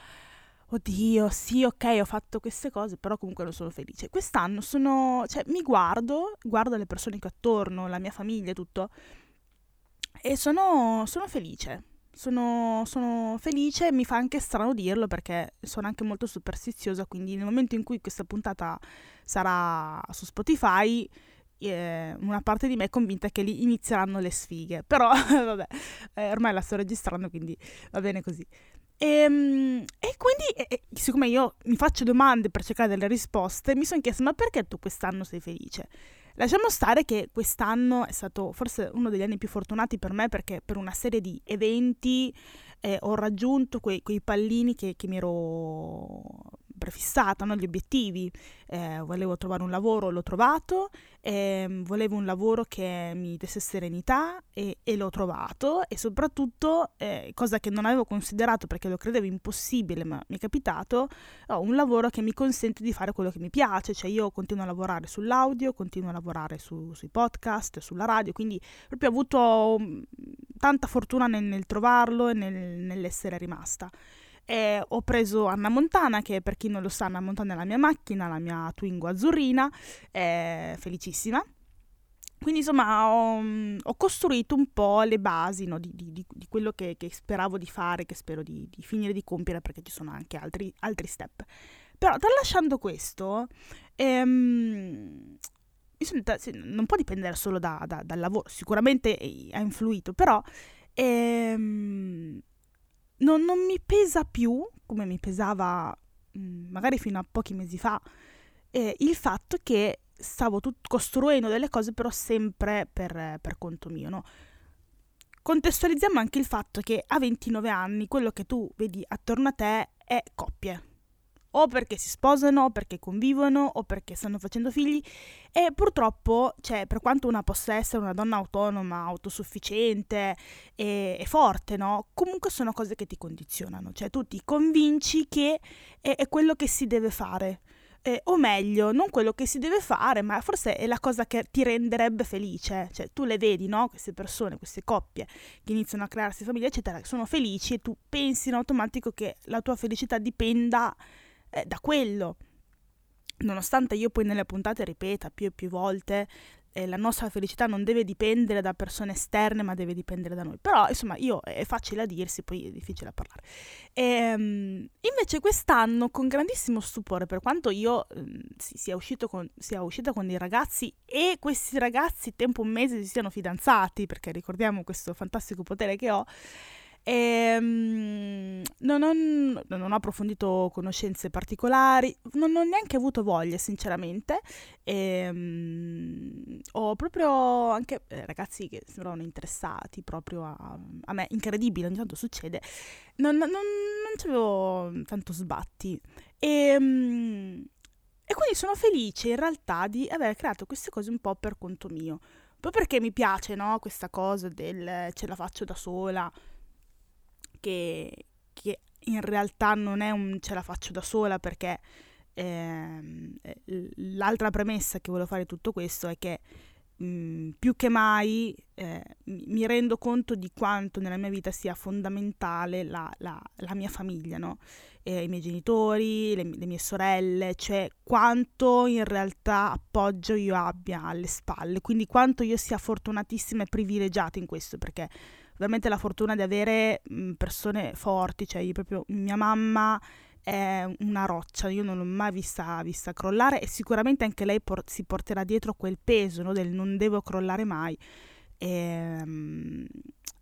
oddio, 0.71 1.29
sì, 1.31 1.65
ok, 1.65 1.99
ho 2.01 2.05
fatto 2.05 2.41
queste 2.41 2.71
cose, 2.71 2.97
però 2.97 3.17
comunque 3.17 3.45
non 3.45 3.53
sono 3.53 3.71
felice. 3.71 4.09
Quest'anno 4.09 4.61
sono, 4.61 5.25
cioè, 5.27 5.43
mi 5.47 5.63
guardo, 5.63 6.37
guardo 6.43 6.77
le 6.77 6.87
persone 6.87 7.19
che 7.19 7.27
ho 7.27 7.31
attorno, 7.31 7.89
la 7.89 7.99
mia 7.99 8.11
famiglia, 8.11 8.53
tutto, 8.53 8.91
e 10.21 10.37
sono, 10.37 11.05
sono 11.07 11.27
felice. 11.29 11.85
Sono, 12.13 12.83
sono 12.85 13.37
felice 13.39 13.87
e 13.89 13.93
mi 13.93 14.05
fa 14.05 14.17
anche 14.17 14.41
strano 14.41 14.75
dirlo 14.75 15.07
perché 15.07 15.55
sono 15.61 15.87
anche 15.87 16.03
molto 16.03 16.27
superstiziosa, 16.27 17.07
quindi 17.07 17.37
nel 17.37 17.45
momento 17.45 17.77
in 17.77 17.85
cui 17.85 18.01
questa 18.01 18.25
puntata 18.25 18.77
sarà 19.25 20.01
su 20.11 20.25
Spotify, 20.25 21.09
eh, 21.59 22.17
una 22.21 22.41
parte 22.41 22.67
di 22.67 22.75
me 22.77 22.85
è 22.85 22.91
convinta 22.91 23.29
che 23.29 23.43
lì 23.43 23.63
inizieranno 23.63 24.19
le 24.19 24.31
sfighe. 24.33 24.83
Però, 24.85 25.09
vabbè, 25.31 25.67
eh, 26.15 26.31
ormai 26.31 26.53
la 26.53 26.61
sto 26.61 26.77
registrando, 26.77 27.29
quindi 27.29 27.57
va 27.93 28.01
bene 28.01 28.21
così. 28.21 28.45
E, 28.99 29.07
ehm, 29.07 29.85
e 30.01 30.15
quindi, 30.17 30.69
e, 30.69 30.83
siccome 30.93 31.29
io 31.29 31.55
mi 31.67 31.77
faccio 31.77 32.05
domande 32.05 32.51
per 32.51 32.65
cercare 32.65 32.89
delle 32.89 33.07
risposte, 33.07 33.77
mi 33.77 33.85
sono 33.85 34.01
chiesta: 34.01 34.23
ma 34.25 34.33
perché 34.33 34.67
tu 34.67 34.79
quest'anno 34.79 35.25
sei 35.25 35.41
felice? 35.41 35.89
Lasciamo 36.35 36.69
stare 36.69 37.05
che 37.05 37.31
quest'anno 37.33 38.07
è 38.07 38.13
stato 38.13 38.53
forse 38.53 38.91
uno 38.93 39.11
degli 39.11 39.23
anni 39.23 39.39
più 39.39 39.49
fortunati 39.49 39.99
per 39.99 40.13
me 40.13 40.29
perché 40.29 40.61
per 40.65 40.77
una 40.77 40.93
serie 40.93 41.21
di 41.21 41.41
eventi 41.45 42.33
eh, 42.81 42.97
ho 43.01 43.17
raggiunto 43.17 43.81
quei, 43.81 44.03
quei 44.03 44.21
pallini 44.21 44.77
che, 44.77 44.95
che 44.97 45.09
mi 45.09 45.17
ero 45.17 46.23
prefissata, 46.79 47.45
no? 47.45 47.57
gli 47.57 47.65
obiettivi. 47.65 48.31
Eh, 48.71 49.01
volevo 49.01 49.37
trovare 49.37 49.63
un 49.63 49.71
lavoro, 49.71 50.11
l'ho 50.11 50.23
trovato, 50.23 50.91
eh, 51.21 51.67
volevo 51.85 52.17
un 52.17 52.25
lavoro 52.25 52.65
che 52.69 53.13
mi 53.15 53.37
desse 53.37 53.61
serenità 53.61 54.43
e, 54.53 54.79
e 54.83 54.97
l'ho 54.97 55.09
trovato 55.11 55.89
e 55.89 55.97
soprattutto, 55.97 56.91
eh, 56.99 57.31
cosa 57.35 57.59
che 57.61 57.71
non 57.71 57.87
avevo 57.87 58.05
considerato 58.05 58.67
perché 58.67 58.89
lo 58.89 58.97
credevo 58.97 59.27
impossibile, 59.27 60.05
ma 60.05 60.23
mi 60.29 60.37
è 60.37 60.39
capitato, 60.39 61.09
ho 61.47 61.61
un 61.61 61.75
lavoro 61.75 62.11
che 62.11 62.21
mi 62.21 62.33
consente 62.33 62.83
di 62.83 62.93
fare 62.93 63.13
quello 63.13 63.31
che 63.31 63.39
mi 63.39 63.51
piace, 63.51 63.95
cioè 63.95 64.11
io 64.11 64.31
continuo 64.31 64.65
a 64.65 64.67
lavorare 64.67 65.07
sull'audio, 65.07 65.73
continuo 65.73 66.11
a 66.11 66.13
lavorare 66.13 66.59
su, 66.59 66.93
sui 66.95 67.09
podcast, 67.09 67.79
sulla 67.81 68.05
radio, 68.05 68.33
quindi 68.33 68.61
proprio 68.87 69.09
ho 69.09 69.13
avuto 69.13 69.77
mm, 69.81 70.03
tanta 70.59 70.87
fortuna 70.87 71.27
nel, 71.27 71.45
nel 71.45 71.67
trovarlo 71.67 72.29
e 72.29 72.35
nel, 72.35 72.53
nell'essere 72.53 73.39
rimasta. 73.39 73.91
E 74.51 74.83
ho 74.89 75.03
preso 75.03 75.45
Anna 75.45 75.69
Montana, 75.69 76.23
che 76.23 76.41
per 76.41 76.57
chi 76.57 76.69
non 76.69 76.81
lo 76.81 76.89
sa, 76.89 77.05
Anna 77.05 77.21
Montana 77.21 77.53
è 77.53 77.57
la 77.57 77.67
mia 77.67 77.77
macchina, 77.77 78.29
la 78.29 78.39
mia 78.39 78.73
Twingo 78.75 79.07
azzurrina, 79.07 79.71
felicissima. 80.11 81.45
Quindi 82.41 82.61
insomma 82.61 83.11
ho, 83.11 83.43
ho, 83.83 83.95
costruito 83.97 84.55
un 84.55 84.73
po' 84.73 85.03
le 85.03 85.19
basi 85.19 85.67
no, 85.67 85.79
di, 85.79 85.91
di, 85.93 86.25
di, 86.27 86.47
quello 86.49 86.73
che, 86.73 86.95
che, 86.97 87.11
speravo 87.11 87.59
di 87.59 87.67
fare, 87.67 88.07
che 88.07 88.15
spero 88.15 88.43
di, 88.43 88.67
di, 88.71 88.81
finire 88.81 89.13
di 89.13 89.23
compiere 89.23 89.61
perché 89.61 89.83
ci 89.83 89.91
sono 89.91 90.13
anche 90.13 90.39
altri, 90.39 90.73
altri 90.79 91.09
step. 91.09 91.45
Però 91.99 92.17
tralasciando 92.17 92.79
questo, 92.79 93.49
ehm, 93.97 95.37
non 96.55 96.87
può 96.87 96.97
dipendere 96.97 97.35
solo 97.35 97.59
da, 97.59 97.85
da, 97.87 98.03
dal 98.03 98.19
lavoro, 98.19 98.49
sicuramente 98.49 99.19
ha 99.51 99.59
influito, 99.59 100.15
però 100.15 100.41
ehm, 100.95 102.41
non, 103.19 103.43
non 103.45 103.65
mi 103.65 103.81
pesa 103.85 104.25
più, 104.25 104.67
come 104.87 105.05
mi 105.05 105.19
pesava 105.19 105.97
mm, 106.39 106.71
magari 106.71 106.99
fino 106.99 107.19
a 107.19 107.27
pochi 107.31 107.55
mesi 107.55 107.79
fa, 107.79 108.01
eh, 108.71 108.95
il 108.99 109.15
fatto 109.15 109.59
che 109.63 110.01
stavo 110.15 110.61
tut- 110.61 110.87
costruendo 110.87 111.49
delle 111.49 111.69
cose 111.69 111.93
però 111.93 112.11
sempre 112.11 112.89
per, 112.93 113.39
per 113.41 113.57
conto 113.59 113.89
mio, 113.89 114.09
no? 114.09 114.25
Contestualizziamo 115.43 116.19
anche 116.19 116.39
il 116.39 116.45
fatto 116.45 116.81
che 116.81 117.03
a 117.07 117.19
29 117.19 117.71
anni 117.71 118.07
quello 118.07 118.33
che 118.33 118.45
tu 118.45 118.71
vedi 118.77 119.03
attorno 119.07 119.49
a 119.49 119.53
te 119.53 119.91
è 120.05 120.23
coppie, 120.35 120.88
o 121.63 121.67
perché 121.67 121.97
si 121.97 122.09
sposano, 122.09 122.65
o 122.65 122.71
perché 122.71 122.99
convivono, 122.99 123.71
o 123.75 123.83
perché 123.83 124.15
stanno 124.15 124.39
facendo 124.39 124.71
figli 124.71 125.03
e 125.53 125.73
purtroppo, 125.75 126.55
cioè, 126.61 126.87
per 126.87 127.01
quanto 127.01 127.27
una 127.27 127.43
possa 127.43 127.75
essere 127.75 128.03
una 128.03 128.13
donna 128.13 128.37
autonoma, 128.37 129.05
autosufficiente 129.05 130.37
e, 130.75 131.17
e 131.19 131.27
forte, 131.27 131.77
no? 131.77 132.07
Comunque 132.15 132.51
sono 132.51 132.73
cose 132.73 132.95
che 132.95 133.07
ti 133.07 133.17
condizionano, 133.17 133.93
cioè 133.93 134.11
tu 134.11 134.25
ti 134.25 134.41
convinci 134.45 135.27
che 135.29 135.61
è, 136.01 136.15
è 136.15 136.29
quello 136.29 136.55
che 136.55 136.69
si 136.69 136.87
deve 136.87 137.11
fare. 137.11 137.61
Eh, 138.01 138.21
o 138.25 138.37
meglio, 138.37 138.93
non 138.93 139.11
quello 139.11 139.33
che 139.33 139.47
si 139.47 139.59
deve 139.59 139.81
fare, 139.81 140.23
ma 140.23 140.41
forse 140.41 140.77
è 140.77 140.87
la 140.87 141.01
cosa 141.01 141.27
che 141.27 141.45
ti 141.51 141.65
renderebbe 141.65 142.25
felice. 142.25 142.89
Cioè, 142.93 143.11
tu 143.13 143.25
le 143.25 143.37
vedi, 143.37 143.67
no? 143.67 143.89
Queste 143.89 144.13
persone, 144.13 144.57
queste 144.57 144.85
coppie 144.85 145.27
che 145.65 145.73
iniziano 145.73 146.05
a 146.05 146.09
crearsi 146.09 146.45
famiglie, 146.45 146.69
eccetera, 146.69 147.01
sono 147.05 147.27
felici 147.27 147.75
e 147.75 147.79
tu 147.81 147.97
pensi 148.09 148.49
in 148.49 148.55
automatico 148.55 149.11
che 149.11 149.39
la 149.47 149.61
tua 149.61 149.77
felicità 149.77 150.19
dipenda 150.19 150.95
eh, 151.51 151.65
da 151.67 151.79
quello. 151.81 152.37
Nonostante 153.41 153.95
io 153.95 154.11
poi 154.11 154.25
nelle 154.25 154.45
puntate 154.45 154.85
ripeta 154.85 155.31
più 155.31 155.47
e 155.47 155.51
più 155.53 155.69
volte 155.69 156.27
eh, 156.79 156.87
la 156.87 156.97
nostra 156.97 157.29
felicità 157.29 157.67
non 157.67 157.83
deve 157.83 158.05
dipendere 158.05 158.61
da 158.61 158.73
persone 158.73 159.13
esterne, 159.13 159.63
ma 159.63 159.75
deve 159.75 159.95
dipendere 159.95 160.35
da 160.35 160.45
noi. 160.45 160.59
Però, 160.61 160.89
insomma, 160.89 161.17
io 161.17 161.41
è 161.41 161.65
facile 161.65 162.03
a 162.03 162.07
dirsi, 162.07 162.43
poi 162.43 162.69
è 162.69 162.71
difficile 162.71 163.11
a 163.11 163.13
parlare. 163.13 163.43
E, 163.93 164.35
um, 164.35 164.89
invece 165.01 165.41
quest'anno, 165.41 166.09
con 166.11 166.29
grandissimo 166.29 166.79
stupore, 166.81 167.27
per 167.27 167.41
quanto 167.41 167.71
io 167.71 168.07
um, 168.15 168.41
si, 168.57 168.77
sia, 168.77 168.97
con, 169.29 169.51
sia, 169.59 169.83
uscita 169.83 170.13
con 170.13 170.27
dei 170.27 170.39
ragazzi 170.39 170.95
e 171.05 171.37
questi 171.41 171.79
ragazzi 171.79 172.37
tempo 172.37 172.63
un 172.63 172.69
mese 172.69 173.03
si 173.03 173.09
siano 173.09 173.31
fidanzati, 173.31 174.07
perché 174.07 174.31
ricordiamo 174.31 174.85
questo 174.85 175.15
fantastico 175.15 175.65
potere 175.65 175.97
che 175.97 176.11
ho, 176.13 176.25
e, 177.09 177.57
um, 177.59 178.63
non, 178.81 179.03
ho, 179.03 179.13
non, 179.15 179.93
ho, 179.93 179.95
approfondito 179.95 180.71
conoscenze 180.75 181.31
particolari, 181.31 182.15
non 182.33 182.55
ho 182.55 182.63
neanche 182.65 182.97
avuto 182.97 183.23
voglia, 183.23 183.57
sinceramente. 183.57 184.41
E, 184.85 185.27
um, 185.31 186.61
ho 186.73 186.95
proprio 186.97 187.71
anche 187.71 188.03
eh, 188.09 188.27
ragazzi 188.27 188.69
che 188.69 188.83
sembravano 188.85 189.23
interessati 189.23 190.03
proprio 190.03 190.45
a, 190.45 190.79
a, 191.07 191.13
me, 191.15 191.27
incredibile, 191.31 191.87
ogni 191.87 191.97
tanto 191.97 192.15
succede. 192.15 192.61
Non, 193.17 193.39
non, 193.39 193.49
non 193.49 194.15
c'avevo 194.17 194.93
tanto 195.07 195.33
sbatti. 195.33 195.99
E, 196.39 196.77
um, 196.79 197.65
e 198.23 198.35
quindi 198.35 198.55
sono 198.55 198.75
felice 198.75 199.31
in 199.31 199.37
realtà 199.37 199.87
di 199.87 200.07
aver 200.11 200.37
creato 200.37 200.67
queste 200.67 200.91
cose 200.91 201.09
un 201.09 201.21
po' 201.21 201.35
per 201.37 201.57
conto 201.57 201.89
mio. 201.89 202.21
Poi 202.61 202.71
perché 202.71 203.01
mi 203.01 203.13
piace, 203.13 203.55
no? 203.55 203.79
Questa 203.79 204.11
cosa 204.11 204.51
del 204.51 205.11
ce 205.15 205.27
la 205.27 205.37
faccio 205.37 205.65
da 205.65 205.75
sola 205.75 206.31
che, 207.61 208.27
che 208.53 208.81
in 209.01 209.21
realtà 209.21 209.75
non 209.75 210.01
è 210.01 210.11
un 210.11 210.39
ce 210.41 210.55
la 210.55 210.63
faccio 210.63 210.93
da 210.93 211.01
sola 211.01 211.39
perché 211.39 211.79
ehm, 212.35 213.37
l'altra 214.17 214.51
premessa 214.51 215.01
che 215.01 215.11
volevo 215.11 215.29
fare 215.29 215.47
tutto 215.47 215.73
questo 215.73 216.09
è 216.09 216.17
che 216.19 216.41
mh, 216.97 217.05
mm, 217.07 217.51
più 217.59 217.75
che 217.77 217.89
mai 217.89 218.55
eh, 218.75 219.03
mi 219.25 219.67
rendo 219.67 219.97
conto 219.99 220.35
di 220.35 220.51
quanto 220.55 221.01
nella 221.01 221.17
mia 221.17 221.31
vita 221.31 221.51
sia 221.51 221.75
fondamentale 221.75 222.85
la, 222.85 223.11
la, 223.19 223.41
la 223.57 223.75
mia 223.75 223.89
famiglia, 223.89 224.39
no? 224.39 224.59
eh, 225.03 225.23
i 225.23 225.29
miei 225.29 225.41
genitori, 225.41 226.35
le, 226.35 226.45
le, 226.45 226.67
mie 226.67 226.79
sorelle, 226.79 227.55
cioè 227.55 227.89
quanto 228.03 228.87
in 228.87 229.05
realtà 229.05 229.73
appoggio 229.73 230.35
io 230.35 230.55
abbia 230.55 231.03
alle 231.05 231.27
spalle, 231.27 231.81
quindi 231.81 232.07
quanto 232.07 232.43
io 232.43 232.57
sia 232.57 232.79
fortunatissima 232.79 233.63
e 233.63 233.67
privilegiata 233.67 234.39
in 234.39 234.47
questo, 234.47 234.77
perché 234.77 235.09
veramente 235.59 235.89
la 235.89 235.99
fortuna 235.99 236.35
di 236.35 236.43
avere 236.43 237.03
persone 237.37 237.93
forti, 237.95 238.47
cioè 238.47 238.63
io 238.63 238.73
proprio 238.73 239.05
mia 239.09 239.37
mamma 239.37 240.01
è 240.43 240.89
una 241.01 241.27
roccia, 241.27 241.69
io 241.69 241.83
non 241.83 241.99
l'ho 241.99 242.05
mai 242.05 242.33
vista, 242.33 242.81
vista 242.83 243.13
crollare 243.13 243.61
e 243.61 243.67
sicuramente 243.67 244.25
anche 244.25 244.47
lei 244.47 244.63
por- 244.63 244.85
si 244.87 245.05
porterà 245.05 245.45
dietro 245.45 245.75
quel 245.75 245.99
peso 246.03 246.43
no, 246.43 246.53
del 246.53 246.71
non 246.71 246.97
devo 246.97 247.21
crollare 247.21 247.65
mai. 247.65 247.99
E, 248.57 248.69
ehm, 248.69 249.87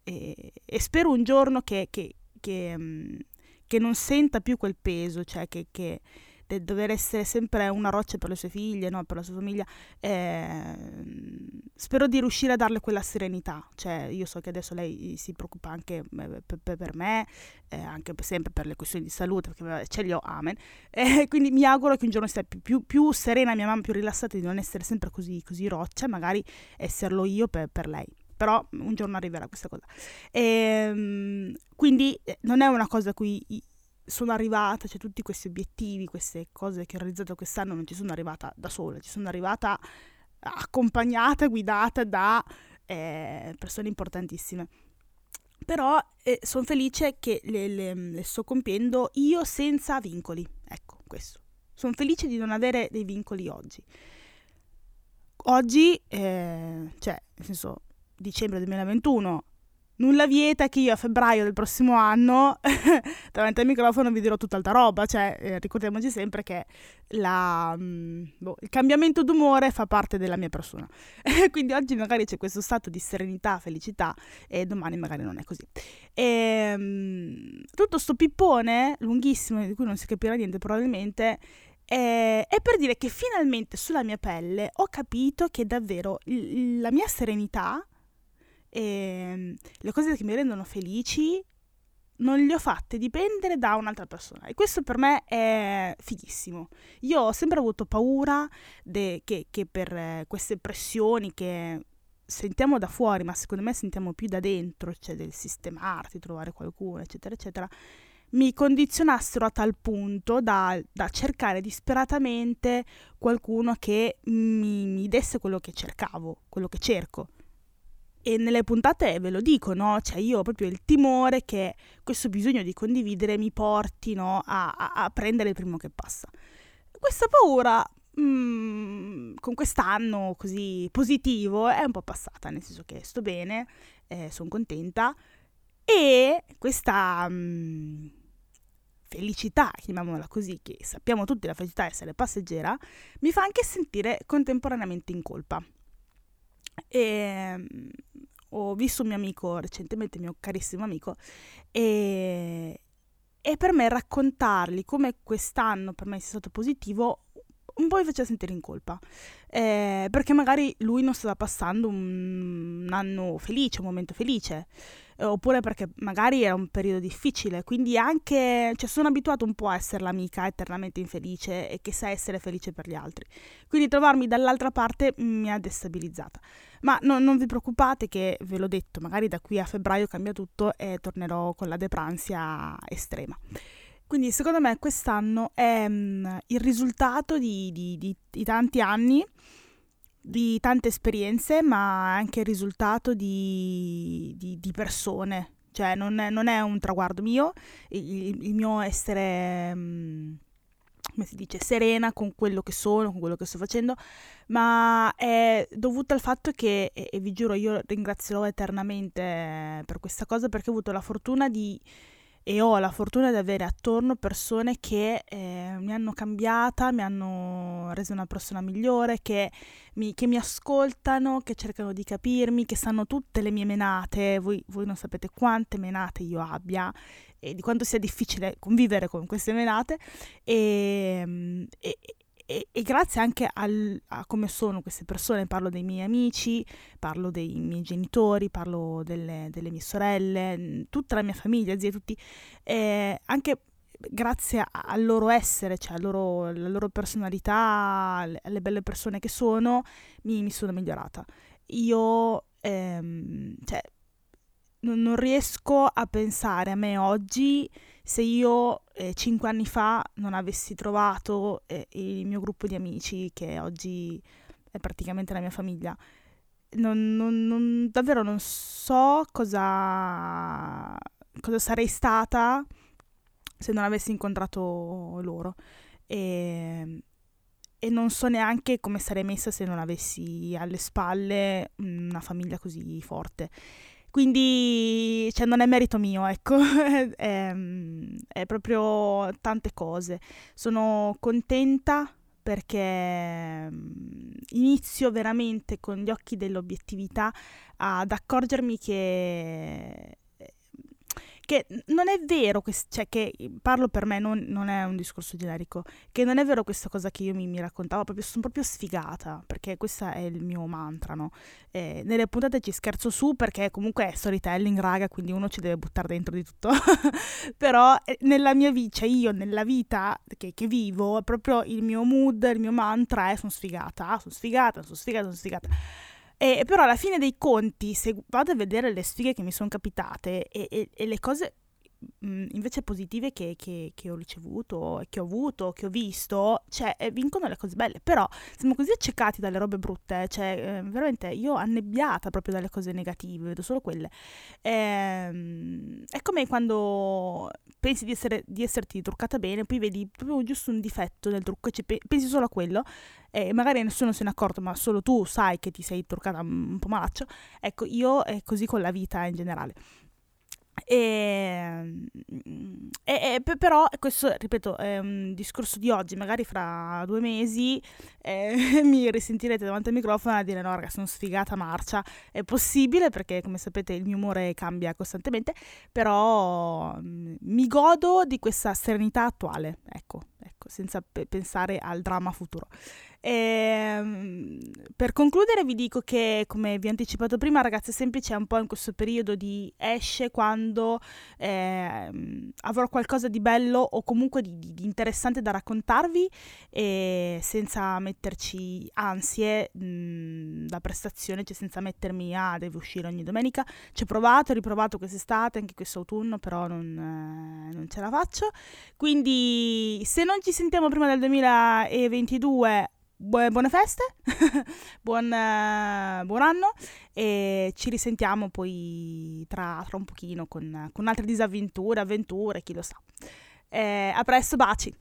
e, 0.04 0.52
e 0.64 0.80
spero 0.80 1.10
un 1.10 1.24
giorno 1.24 1.62
che, 1.62 1.88
che, 1.90 2.14
che, 2.38 2.76
che, 3.66 3.78
non 3.80 3.94
senta 3.96 4.40
più 4.40 4.56
quel 4.56 4.76
peso, 4.80 5.24
cioè 5.24 5.48
che, 5.48 5.66
del 6.46 6.62
dover 6.62 6.90
essere 6.90 7.24
sempre 7.24 7.68
una 7.68 7.90
roccia 7.90 8.18
per 8.18 8.28
le 8.28 8.36
sue 8.36 8.48
figlie, 8.48 8.88
no? 8.88 9.02
per 9.04 9.16
la 9.16 9.22
sua 9.22 9.34
famiglia, 9.34 9.66
eh, 10.00 10.76
spero 11.74 12.06
di 12.06 12.20
riuscire 12.20 12.52
a 12.52 12.56
darle 12.56 12.80
quella 12.80 13.02
serenità. 13.02 13.66
Cioè, 13.74 14.08
io 14.10 14.26
so 14.26 14.40
che 14.40 14.50
adesso 14.50 14.74
lei 14.74 15.16
si 15.16 15.32
preoccupa 15.32 15.70
anche 15.70 16.04
eh, 16.18 16.42
per, 16.62 16.94
me, 16.94 17.26
eh, 17.68 17.80
anche 17.80 18.12
sempre 18.20 18.52
per 18.52 18.66
le 18.66 18.76
questioni 18.76 19.04
di 19.04 19.10
salute, 19.10 19.50
perché 19.52 19.86
ce 19.88 20.02
li 20.02 20.12
ho, 20.12 20.20
amen. 20.22 20.56
Eh, 20.96 21.28
quindi 21.28 21.50
mi 21.50 21.64
auguro 21.64 21.94
che 21.96 22.04
un 22.06 22.10
giorno 22.10 22.26
sia 22.26 22.42
più, 22.42 22.60
più, 22.62 22.84
più, 22.86 23.12
serena 23.12 23.54
mia 23.54 23.66
mamma, 23.66 23.82
più 23.82 23.92
rilassata, 23.92 24.36
di 24.36 24.42
non 24.42 24.56
essere 24.56 24.82
sempre 24.82 25.10
così, 25.10 25.42
così 25.44 25.68
roccia, 25.68 26.08
magari 26.08 26.42
esserlo 26.78 27.26
io 27.26 27.48
per, 27.48 27.68
per 27.68 27.86
lei 27.86 28.06
però 28.36 28.64
un 28.72 28.94
giorno 28.94 29.16
arriverà 29.16 29.48
questa 29.48 29.68
cosa. 29.68 29.86
E, 30.30 30.40
ehm, 30.40 31.54
quindi 31.74 32.18
eh, 32.22 32.38
non 32.42 32.60
è 32.60 32.66
una 32.66 32.86
cosa 32.86 33.10
a 33.10 33.14
cui 33.14 33.44
sono 34.06 34.32
arrivata, 34.32 34.86
cioè 34.86 34.98
tutti 34.98 35.22
questi 35.22 35.48
obiettivi, 35.48 36.06
queste 36.06 36.48
cose 36.52 36.86
che 36.86 36.96
ho 36.96 37.00
realizzato 37.00 37.34
quest'anno 37.34 37.74
non 37.74 37.86
ci 37.86 37.94
sono 37.94 38.12
arrivata 38.12 38.52
da 38.56 38.68
sola, 38.68 39.00
ci 39.00 39.10
sono 39.10 39.28
arrivata 39.28 39.78
accompagnata, 40.38 41.48
guidata 41.48 42.04
da 42.04 42.42
eh, 42.84 43.54
persone 43.58 43.88
importantissime. 43.88 44.68
Però 45.64 45.98
eh, 46.22 46.38
sono 46.42 46.64
felice 46.64 47.16
che 47.18 47.40
le, 47.44 47.66
le, 47.66 47.94
le 47.94 48.22
sto 48.22 48.44
compiendo 48.44 49.10
io 49.14 49.44
senza 49.44 49.98
vincoli. 50.00 50.46
Ecco, 50.64 50.98
questo. 51.06 51.40
Sono 51.74 51.92
felice 51.94 52.28
di 52.28 52.36
non 52.36 52.52
avere 52.52 52.88
dei 52.90 53.04
vincoli 53.04 53.48
oggi. 53.48 53.82
Oggi, 55.48 56.00
eh, 56.08 56.92
cioè, 56.98 57.22
nel 57.34 57.44
senso, 57.44 57.82
dicembre 58.16 58.58
2021, 58.58 59.44
nulla 59.96 60.26
vieta 60.26 60.68
che 60.68 60.80
io 60.80 60.92
a 60.92 60.96
febbraio 60.96 61.44
del 61.44 61.52
prossimo 61.52 61.94
anno 61.94 62.58
davanti 63.32 63.60
al 63.60 63.66
microfono 63.66 64.10
vi 64.10 64.20
dirò 64.20 64.36
tutt'altra 64.36 64.72
roba, 64.72 65.06
cioè 65.06 65.36
eh, 65.38 65.58
ricordiamoci 65.58 66.10
sempre 66.10 66.42
che 66.42 66.66
la, 67.10 67.74
mh, 67.76 67.82
mm, 67.82 68.24
boh, 68.38 68.56
il 68.60 68.68
cambiamento 68.68 69.22
d'umore 69.22 69.70
fa 69.70 69.86
parte 69.86 70.18
della 70.18 70.36
mia 70.36 70.48
persona, 70.48 70.86
quindi 71.50 71.72
oggi 71.72 71.94
magari 71.94 72.24
c'è 72.24 72.36
questo 72.36 72.60
stato 72.60 72.90
di 72.90 72.98
serenità, 72.98 73.58
felicità 73.58 74.14
e 74.48 74.66
domani 74.66 74.96
magari 74.96 75.22
non 75.22 75.38
è 75.38 75.44
così. 75.44 75.66
E, 76.12 76.76
mh, 76.76 76.82
mm, 76.82 77.62
tutto 77.74 77.98
sto 77.98 78.14
pippone 78.14 78.96
lunghissimo 79.00 79.64
di 79.64 79.74
cui 79.74 79.84
non 79.84 79.96
si 79.96 80.06
capirà 80.06 80.34
niente 80.34 80.58
probabilmente 80.58 81.38
è, 81.84 82.44
è 82.48 82.60
per 82.60 82.76
dire 82.78 82.96
che 82.96 83.08
finalmente 83.08 83.76
sulla 83.76 84.02
mia 84.02 84.16
pelle 84.16 84.70
ho 84.74 84.86
capito 84.90 85.46
che 85.48 85.64
davvero 85.66 86.18
l- 86.24 86.80
la 86.80 86.90
mia 86.90 87.06
serenità 87.06 87.86
e 88.76 88.82
ehm, 88.82 89.54
le 89.78 89.92
cose 89.92 90.14
che 90.14 90.24
mi 90.24 90.34
rendono 90.34 90.62
felici 90.62 91.42
non 92.18 92.44
le 92.44 92.54
ho 92.54 92.58
fatte 92.58 92.98
dipendere 92.98 93.56
da 93.56 93.74
un'altra 93.74 94.06
persona 94.06 94.46
e 94.46 94.54
questo 94.54 94.82
per 94.82 94.98
me 94.98 95.24
è 95.24 95.94
fighissimo. 95.98 96.68
Io 97.00 97.20
ho 97.20 97.32
sempre 97.32 97.58
avuto 97.58 97.86
paura 97.86 98.46
de, 98.82 99.22
che, 99.24 99.46
che, 99.50 99.64
per 99.66 99.92
eh, 99.94 100.24
queste 100.28 100.58
pressioni 100.58 101.32
che 101.32 101.86
sentiamo 102.24 102.78
da 102.78 102.86
fuori, 102.86 103.24
ma 103.24 103.32
secondo 103.32 103.64
me 103.64 103.72
sentiamo 103.72 104.12
più 104.12 104.28
da 104.28 104.40
dentro, 104.40 104.92
cioè 104.98 105.16
del 105.16 105.32
sistemarti, 105.32 106.18
trovare 106.18 106.52
qualcuno, 106.52 107.00
eccetera, 107.00 107.34
eccetera, 107.34 107.68
mi 108.30 108.52
condizionassero 108.52 109.46
a 109.46 109.50
tal 109.50 109.74
punto 109.80 110.40
da, 110.40 110.78
da 110.92 111.08
cercare 111.08 111.60
disperatamente 111.62 112.84
qualcuno 113.16 113.74
che 113.78 114.18
mi, 114.24 114.84
mi 114.86 115.08
desse 115.08 115.38
quello 115.38 115.60
che 115.60 115.72
cercavo, 115.72 116.42
quello 116.48 116.68
che 116.68 116.78
cerco 116.78 117.28
e 118.26 118.38
nelle 118.38 118.64
puntate 118.64 119.20
ve 119.20 119.30
lo 119.30 119.40
dico, 119.40 119.72
no? 119.72 120.00
Cioè 120.00 120.18
io 120.18 120.40
ho 120.40 120.42
proprio 120.42 120.66
il 120.66 120.80
timore 120.84 121.44
che 121.44 121.76
questo 122.02 122.28
bisogno 122.28 122.64
di 122.64 122.72
condividere 122.72 123.38
mi 123.38 123.52
porti 123.52 124.14
no? 124.14 124.42
a, 124.44 124.72
a, 124.72 124.92
a, 124.94 125.10
prendere 125.10 125.50
il 125.50 125.54
primo 125.54 125.76
che 125.76 125.90
passa. 125.90 126.28
Questa 126.90 127.28
paura 127.28 127.88
mm, 128.20 129.36
con 129.38 129.54
quest'anno 129.54 130.34
così 130.36 130.88
positivo 130.90 131.68
è 131.68 131.84
un 131.84 131.92
po' 131.92 132.02
passata, 132.02 132.50
nel 132.50 132.64
senso 132.64 132.82
che 132.84 133.04
sto 133.04 133.22
bene, 133.22 133.68
eh, 134.08 134.28
sono 134.32 134.48
contenta 134.48 135.14
e 135.84 136.42
questa 136.58 137.28
mm, 137.30 138.06
felicità, 139.04 139.70
chiamiamola 139.72 140.26
così, 140.26 140.58
che 140.64 140.78
sappiamo 140.80 141.24
tutti 141.24 141.46
la 141.46 141.54
felicità 141.54 141.84
essere 141.84 142.12
passeggera, 142.12 142.76
mi 143.20 143.30
fa 143.30 143.42
anche 143.42 143.62
sentire 143.62 144.18
contemporaneamente 144.26 145.12
in 145.12 145.22
colpa. 145.22 145.62
E 146.88 146.98
ehm, 146.98 147.88
ho 148.50 148.74
visto 148.74 149.02
un 149.02 149.08
mio 149.08 149.16
amico 149.16 149.58
recentemente, 149.58 150.18
mio 150.18 150.36
carissimo 150.38 150.84
amico, 150.84 151.16
e, 151.70 152.80
e 153.40 153.56
per 153.56 153.72
me 153.72 153.88
raccontargli 153.88 154.84
come 154.84 155.16
quest'anno 155.22 155.92
per 155.92 156.06
me 156.06 156.18
sia 156.18 156.28
stato 156.28 156.50
positivo 156.50 157.20
un 157.76 157.88
po' 157.88 157.98
mi 157.98 158.04
faceva 158.04 158.26
sentire 158.26 158.52
in 158.52 158.60
colpa, 158.60 158.98
eh, 159.48 160.08
perché 160.10 160.32
magari 160.32 160.74
lui 160.78 161.02
non 161.02 161.12
stava 161.14 161.36
passando 161.36 161.88
un, 161.88 162.84
un 162.86 162.92
anno 162.92 163.36
felice, 163.38 163.80
un 163.80 163.86
momento 163.86 164.14
felice, 164.14 164.66
eh, 165.16 165.24
oppure 165.24 165.60
perché 165.60 165.88
magari 165.96 166.42
era 166.42 166.54
un 166.54 166.68
periodo 166.68 166.98
difficile, 166.98 167.64
quindi 167.64 167.96
anche, 167.98 168.72
cioè 168.76 168.88
sono 168.88 169.08
abituato 169.08 169.44
un 169.44 169.54
po' 169.54 169.68
a 169.68 169.74
essere 169.74 170.02
l'amica 170.02 170.46
eternamente 170.46 171.00
infelice 171.00 171.70
e 171.70 171.80
che 171.80 171.92
sa 171.92 172.08
essere 172.08 172.38
felice 172.38 172.72
per 172.72 172.88
gli 172.88 172.94
altri, 172.94 173.26
quindi 173.68 173.88
trovarmi 173.88 174.26
dall'altra 174.26 174.70
parte 174.70 175.14
mi 175.18 175.50
ha 175.50 175.58
destabilizzata. 175.58 176.40
Ma 176.82 176.98
no, 177.02 177.18
non 177.18 177.38
vi 177.38 177.46
preoccupate 177.46 178.08
che, 178.08 178.36
ve 178.40 178.58
l'ho 178.58 178.68
detto, 178.68 179.00
magari 179.00 179.28
da 179.28 179.40
qui 179.40 179.58
a 179.58 179.64
febbraio 179.64 180.06
cambia 180.06 180.32
tutto 180.32 180.76
e 180.76 180.98
tornerò 181.00 181.54
con 181.54 181.68
la 181.68 181.76
depransia 181.76 182.76
estrema. 182.88 183.36
Quindi 184.06 184.30
secondo 184.30 184.60
me 184.60 184.78
quest'anno 184.78 185.50
è 185.52 185.84
um, 185.88 186.38
il 186.46 186.60
risultato 186.60 187.38
di, 187.38 187.72
di, 187.72 187.98
di, 187.98 188.16
di, 188.30 188.44
tanti 188.44 188.80
anni, 188.80 189.24
di 190.28 190.58
tante 190.58 190.88
esperienze, 190.88 191.62
ma 191.62 192.14
anche 192.14 192.40
il 192.40 192.46
risultato 192.46 193.14
di, 193.14 194.58
persone. 194.74 195.52
Cioè 195.70 195.94
non 195.94 196.18
è, 196.18 196.30
non 196.30 196.48
è, 196.48 196.60
un 196.62 196.80
traguardo 196.80 197.22
mio, 197.22 197.52
il, 197.90 198.44
il 198.44 198.54
mio 198.54 198.80
essere... 198.80 199.70
Um, 199.72 200.38
come 201.14 201.24
si 201.24 201.36
dice, 201.36 201.60
serena 201.60 202.12
con 202.12 202.34
quello 202.34 202.60
che 202.62 202.72
sono, 202.72 203.10
con 203.10 203.20
quello 203.20 203.36
che 203.36 203.46
sto 203.46 203.58
facendo, 203.58 203.94
ma 204.48 205.14
è 205.14 205.66
dovuta 205.70 206.14
al 206.14 206.20
fatto 206.20 206.50
che, 206.50 206.90
e, 206.92 207.08
e 207.10 207.20
vi 207.20 207.32
giuro, 207.32 207.54
io 207.54 207.80
ringrazierò 207.86 208.44
eternamente 208.44 209.82
per 209.86 210.00
questa 210.00 210.26
cosa 210.26 210.48
perché 210.48 210.68
ho 210.68 210.72
avuto 210.72 210.92
la 210.92 211.00
fortuna 211.00 211.48
di 211.48 211.80
e 212.48 212.60
ho 212.60 212.78
la 212.78 212.92
fortuna 212.92 213.32
di 213.32 213.36
avere 213.38 213.64
attorno 213.64 214.14
persone 214.14 214.76
che 214.78 215.24
eh, 215.26 215.74
mi 215.80 215.92
hanno 215.92 216.12
cambiata, 216.12 216.92
mi 216.92 217.02
hanno 217.02 217.92
reso 217.92 218.12
una 218.12 218.26
persona 218.26 218.60
migliore, 218.60 219.18
che 219.20 219.50
mi, 219.94 220.14
che 220.14 220.28
mi, 220.28 220.36
ascoltano, 220.36 221.40
che 221.40 221.56
cercano 221.56 221.92
di 221.92 222.04
capirmi, 222.04 222.64
che 222.64 222.76
sanno 222.76 223.04
tutte 223.04 223.42
le 223.42 223.50
mie 223.50 223.64
menate, 223.64 224.38
voi, 224.38 224.62
voi 224.68 224.86
non 224.86 224.94
sapete 224.94 225.28
quante 225.34 225.76
menate 225.76 226.22
io 226.22 226.40
abbia 226.40 226.92
e 227.40 227.52
di 227.52 227.62
quanto 227.62 227.82
sia 227.82 227.98
difficile 227.98 228.54
convivere 228.60 229.08
con 229.08 229.26
queste 229.26 229.52
menate. 229.52 229.98
E, 230.44 231.66
e, 231.80 231.98
e, 232.46 232.68
e 232.70 232.82
grazie 232.82 233.20
anche 233.20 233.48
al, 233.52 234.00
a 234.08 234.24
come 234.24 234.46
sono 234.48 234.80
queste 234.80 235.04
persone, 235.04 235.46
parlo 235.46 235.68
dei 235.68 235.82
miei 235.82 236.02
amici, 236.02 236.64
parlo 236.98 237.30
dei 237.30 237.60
miei 237.60 237.82
genitori, 237.82 238.50
parlo 238.50 239.02
delle, 239.04 239.48
delle 239.50 239.70
mie 239.70 239.80
sorelle, 239.80 240.86
tutta 240.88 241.16
la 241.16 241.22
mia 241.22 241.34
famiglia, 241.34 241.78
zia, 241.78 241.90
tutti, 241.90 242.16
eh, 242.62 243.20
anche 243.26 243.60
grazie 243.98 244.64
al 244.70 245.04
loro 245.04 245.28
essere, 245.28 245.76
cioè 245.78 245.98
loro, 245.98 246.46
alla 246.46 246.68
loro 246.68 246.88
personalità, 246.88 248.24
alle 248.42 248.60
belle 248.60 248.82
persone 248.82 249.18
che 249.18 249.28
sono, 249.28 249.82
mi, 250.22 250.42
mi 250.42 250.50
sono 250.50 250.72
migliorata. 250.72 251.24
Io, 251.70 252.44
ehm, 252.60 253.56
cioè, 253.64 253.80
non, 254.80 255.00
non 255.00 255.16
riesco 255.16 255.84
a 255.84 256.06
pensare 256.06 256.70
a 256.70 256.76
me 256.76 256.96
oggi 256.96 257.68
se 258.06 258.22
io 258.22 258.84
eh, 258.92 259.14
cinque 259.14 259.48
anni 259.48 259.66
fa 259.66 260.00
non 260.14 260.32
avessi 260.32 260.76
trovato 260.76 261.64
eh, 261.66 261.88
il 261.94 262.24
mio 262.24 262.38
gruppo 262.38 262.68
di 262.68 262.76
amici, 262.76 263.32
che 263.34 263.58
oggi 263.58 264.22
è 264.70 264.78
praticamente 264.78 265.32
la 265.32 265.40
mia 265.40 265.50
famiglia, 265.50 265.96
non, 266.76 267.16
non, 267.16 267.48
non, 267.48 267.88
davvero 267.90 268.22
non 268.22 268.38
so 268.38 269.24
cosa, 269.32 270.96
cosa 271.40 271.58
sarei 271.58 271.88
stata 271.88 272.64
se 273.58 273.72
non 273.72 273.82
avessi 273.82 274.12
incontrato 274.12 275.18
loro. 275.20 275.56
E, 276.06 277.02
e 277.76 277.90
non 277.90 278.10
so 278.10 278.28
neanche 278.28 278.78
come 278.78 279.00
sarei 279.00 279.24
messa 279.24 279.50
se 279.50 279.64
non 279.64 279.80
avessi 279.80 280.54
alle 280.56 280.76
spalle 280.76 281.72
una 281.78 282.20
famiglia 282.20 282.56
così 282.60 283.02
forte. 283.02 283.50
Quindi 284.16 285.30
cioè, 285.34 285.44
non 285.44 285.60
è 285.60 285.66
merito 285.66 285.98
mio, 285.98 286.24
ecco, 286.24 286.56
è, 287.14 287.54
è, 288.26 288.46
proprio 288.46 289.30
tante 289.42 289.72
cose. 289.74 290.20
Sono 290.54 291.14
contenta 291.20 292.10
perché 292.42 293.68
mm, 293.70 294.30
inizio 294.52 295.10
veramente 295.10 295.80
con 295.80 295.98
gli 295.98 296.08
occhi 296.08 296.38
dell'obiettività 296.38 297.30
ad 297.76 298.10
accorgermi 298.10 298.78
che 298.78 300.16
che 301.46 301.64
non 301.86 302.08
è 302.08 302.18
vero, 302.24 302.60
que- 302.60 302.74
cioè 302.90 303.08
che 303.08 303.32
parlo 303.62 303.88
per 303.88 304.04
me, 304.04 304.18
non, 304.18 304.44
non, 304.48 304.68
è 304.68 304.84
un 304.84 304.96
discorso 304.96 305.36
generico, 305.38 305.84
che 306.12 306.24
non 306.24 306.36
è 306.36 306.44
vero 306.44 306.64
questa 306.64 306.90
cosa 306.90 307.10
che 307.10 307.22
io 307.22 307.34
mi, 307.34 307.46
mi 307.46 307.60
raccontavo, 307.60 308.04
proprio, 308.04 308.24
sono 308.24 308.42
proprio 308.42 308.62
sfigata, 308.62 309.42
perché 309.46 309.78
questo 309.78 310.06
è 310.06 310.18
il 310.18 310.42
mio 310.42 310.66
mantra, 310.66 311.14
no? 311.14 311.30
Eh, 311.70 312.02
nelle 312.04 312.26
puntate 312.26 312.60
ci 312.60 312.72
scherzo 312.72 313.08
su 313.08 313.34
perché 313.34 313.70
comunque 313.70 314.08
è 314.08 314.14
storytelling, 314.14 314.78
raga, 314.78 315.08
quindi 315.08 315.32
uno 315.32 315.48
ci 315.48 315.60
deve 315.60 315.78
buttare 315.78 316.08
dentro 316.08 316.34
di 316.34 316.44
tutto, 316.44 316.70
però 317.56 317.96
eh, 318.04 318.18
nella 318.22 318.54
mia 318.54 318.70
vita, 318.72 318.98
cioè 318.98 319.08
io 319.08 319.30
nella 319.30 319.64
vita 319.64 320.20
che, 320.36 320.52
che 320.52 320.66
vivo, 320.66 321.22
proprio 321.22 321.62
il 321.62 321.82
mio 321.82 322.02
mood, 322.02 322.42
il 322.52 322.60
mio 322.60 322.72
mantra 322.72 323.30
è 323.30 323.36
sono 323.36 323.50
sfigata, 323.50 324.18
sono 324.18 324.34
sfigata, 324.34 324.82
sono 324.82 324.96
sfigata, 324.96 325.24
sono 325.24 325.36
sfigata. 325.36 325.68
E, 326.38 326.64
però 326.66 326.82
alla 326.82 326.96
fine 326.96 327.18
dei 327.18 327.36
conti, 327.38 327.94
se 327.94 328.14
vado 328.28 328.52
a 328.52 328.54
vedere 328.54 328.92
le 328.92 329.02
sfighe 329.02 329.32
che 329.32 329.42
mi 329.42 329.52
sono 329.52 329.68
capitate 329.68 330.46
e, 330.48 330.66
e, 330.70 330.90
e 330.92 331.06
le 331.06 331.18
cose 331.18 331.54
mh, 332.18 332.46
invece 332.52 332.82
positive 332.82 333.32
che, 333.32 333.54
che, 333.56 333.92
che, 333.94 334.10
ho 334.10 334.16
ricevuto, 334.16 335.02
che 335.08 335.20
ho 335.20 335.24
avuto, 335.24 335.72
che 335.72 335.86
ho 335.86 335.88
visto, 335.88 336.64
cioè 336.68 336.94
eh, 336.98 337.10
vincono 337.10 337.48
le 337.48 337.56
cose 337.56 337.74
belle. 337.74 338.00
Però 338.02 338.26
siamo 338.56 338.74
così 338.74 338.90
accecati 338.90 339.40
dalle 339.40 339.58
robe 339.58 339.78
brutte, 339.78 340.26
cioè 340.28 340.78
eh, 340.78 340.82
veramente 340.82 341.28
io 341.28 341.54
annebbiata 341.54 342.30
proprio 342.30 342.54
dalle 342.54 342.70
cose 342.70 342.92
negative, 342.92 343.48
vedo 343.48 343.62
solo 343.62 343.80
quelle. 343.80 344.10
Ehm, 344.62 346.04
è 346.08 346.20
come 346.22 346.46
quando 346.46 347.50
pensi 347.86 348.04
di, 348.04 348.10
essere, 348.10 348.42
di 348.44 348.64
esserti 348.64 349.00
truccata 349.00 349.38
bene, 349.38 349.64
poi 349.64 349.78
vedi 349.78 350.08
proprio 350.10 350.42
giusto 350.42 350.72
un 350.72 350.80
difetto 350.80 351.30
nel 351.30 351.44
trucco 351.44 351.70
pe- 351.86 352.00
pensi 352.08 352.26
solo 352.26 352.46
a 352.46 352.48
quello 352.48 352.82
e 353.30 353.52
magari 353.52 353.80
nessuno 353.80 354.10
se 354.10 354.24
ne 354.24 354.30
è 354.30 354.32
accorto, 354.32 354.60
ma 354.60 354.74
solo 354.74 355.02
tu 355.02 355.24
sai 355.24 355.60
che 355.60 355.70
ti 355.70 355.82
sei 355.82 356.04
truccata 356.04 356.40
un 356.40 356.80
po' 356.80 356.88
malaccio. 356.88 357.26
Ecco, 357.60 357.84
io 357.84 358.24
è 358.24 358.42
così 358.42 358.66
con 358.66 358.80
la 358.80 358.90
vita 358.90 359.24
in 359.26 359.36
generale. 359.36 359.74
E, 360.84 362.06
e, 363.04 363.42
e, 363.44 363.56
però 363.56 363.86
questo, 363.98 364.32
ripeto, 364.36 364.76
è 364.76 364.98
un 364.98 365.32
discorso 365.34 365.78
di 365.78 365.90
oggi, 365.90 366.16
magari 366.16 366.44
fra 366.44 367.02
due 367.06 367.20
mesi 367.20 367.82
eh, 368.20 368.54
mi 368.84 369.10
risentirete 369.10 369.64
davanti 369.64 369.88
al 369.88 369.94
microfono 369.94 370.36
a 370.36 370.42
dire 370.42 370.60
no 370.60 370.74
ragazzi 370.74 370.94
sono 370.94 371.06
sfigata 371.06 371.56
marcia, 371.56 372.04
è 372.30 372.42
possibile 372.42 373.08
perché 373.08 373.40
come 373.40 373.58
sapete 373.58 373.94
il 373.94 374.04
mio 374.04 374.16
umore 374.16 374.52
cambia 374.54 374.94
costantemente, 374.94 375.54
però 375.90 376.94
mm, 377.00 377.36
mi 377.40 377.66
godo 377.66 378.24
di 378.24 378.38
questa 378.38 378.74
serenità 378.74 379.24
attuale, 379.24 379.78
ecco, 379.88 380.20
ecco 380.38 380.68
senza 380.68 381.00
pe- 381.00 381.26
pensare 381.26 381.78
al 381.78 382.02
dramma 382.02 382.32
futuro. 382.32 382.68
E, 383.20 383.30
ehm, 383.30 384.58
per 384.94 385.12
concludere 385.12 385.64
vi 385.64 385.74
dico 385.74 386.00
che, 386.00 386.44
come 386.46 386.78
vi 386.78 386.86
ho 386.86 386.90
anticipato 386.90 387.38
prima, 387.38 387.60
Ragazze 387.60 387.92
Semplici 387.92 388.32
è 388.32 388.36
un 388.36 388.46
po' 388.46 388.58
in 388.58 388.66
questo 388.66 388.92
periodo 388.92 389.34
di 389.34 389.72
esce 389.76 390.30
quando 390.30 390.98
eh, 391.38 392.52
avrò 392.62 392.88
qualcosa 392.88 393.28
di 393.28 393.40
bello 393.40 393.80
o 393.80 394.02
comunque 394.02 394.42
di, 394.42 394.58
di, 394.58 394.84
interessante 394.84 395.42
da 395.42 395.50
raccontarvi 395.50 396.28
e 396.70 397.38
senza 397.42 397.98
metterci 397.98 398.88
ansie 398.94 399.70
mh, 399.72 400.66
da 400.66 400.80
prestazione, 400.80 401.44
cioè 401.44 401.56
senza 401.56 401.80
mettermi 401.80 402.34
a 402.34 402.52
ah, 402.52 402.58
deve 402.58 402.76
uscire 402.76 403.08
ogni 403.08 403.22
domenica. 403.22 403.64
Ci 403.92 404.04
ho 404.04 404.06
provato, 404.06 404.52
ho 404.52 404.54
riprovato 404.54 404.98
quest'estate, 404.98 405.58
anche 405.58 405.74
quest'autunno, 405.74 406.38
però 406.38 406.66
non, 406.66 407.70
eh, 407.70 407.74
non 407.74 407.86
ce 407.88 408.00
la 408.00 408.10
faccio. 408.10 408.50
Quindi 408.96 410.02
se 410.04 410.24
non 410.24 410.36
ci 410.40 410.52
sentiamo 410.52 410.88
prima 410.88 411.06
del 411.06 411.18
2022 411.18 412.90
buone 413.16 413.68
feste, 413.70 414.02
buon, 415.00 415.24
uh, 415.26 416.24
buon, 416.26 416.42
anno 416.42 416.72
e 417.12 417.72
ci 417.74 417.90
risentiamo 417.90 418.50
poi 418.50 419.44
tra, 419.48 419.82
tra 419.86 419.96
un 419.96 420.04
pochino 420.04 420.46
con, 420.46 420.90
con 420.92 421.08
altre 421.08 421.24
disavventure, 421.24 422.00
avventure, 422.00 422.62
chi 422.62 422.74
lo 422.74 422.82
sa. 422.82 423.00
Eh, 423.68 424.12
a 424.14 424.22
presto, 424.24 424.56
baci! 424.56 424.94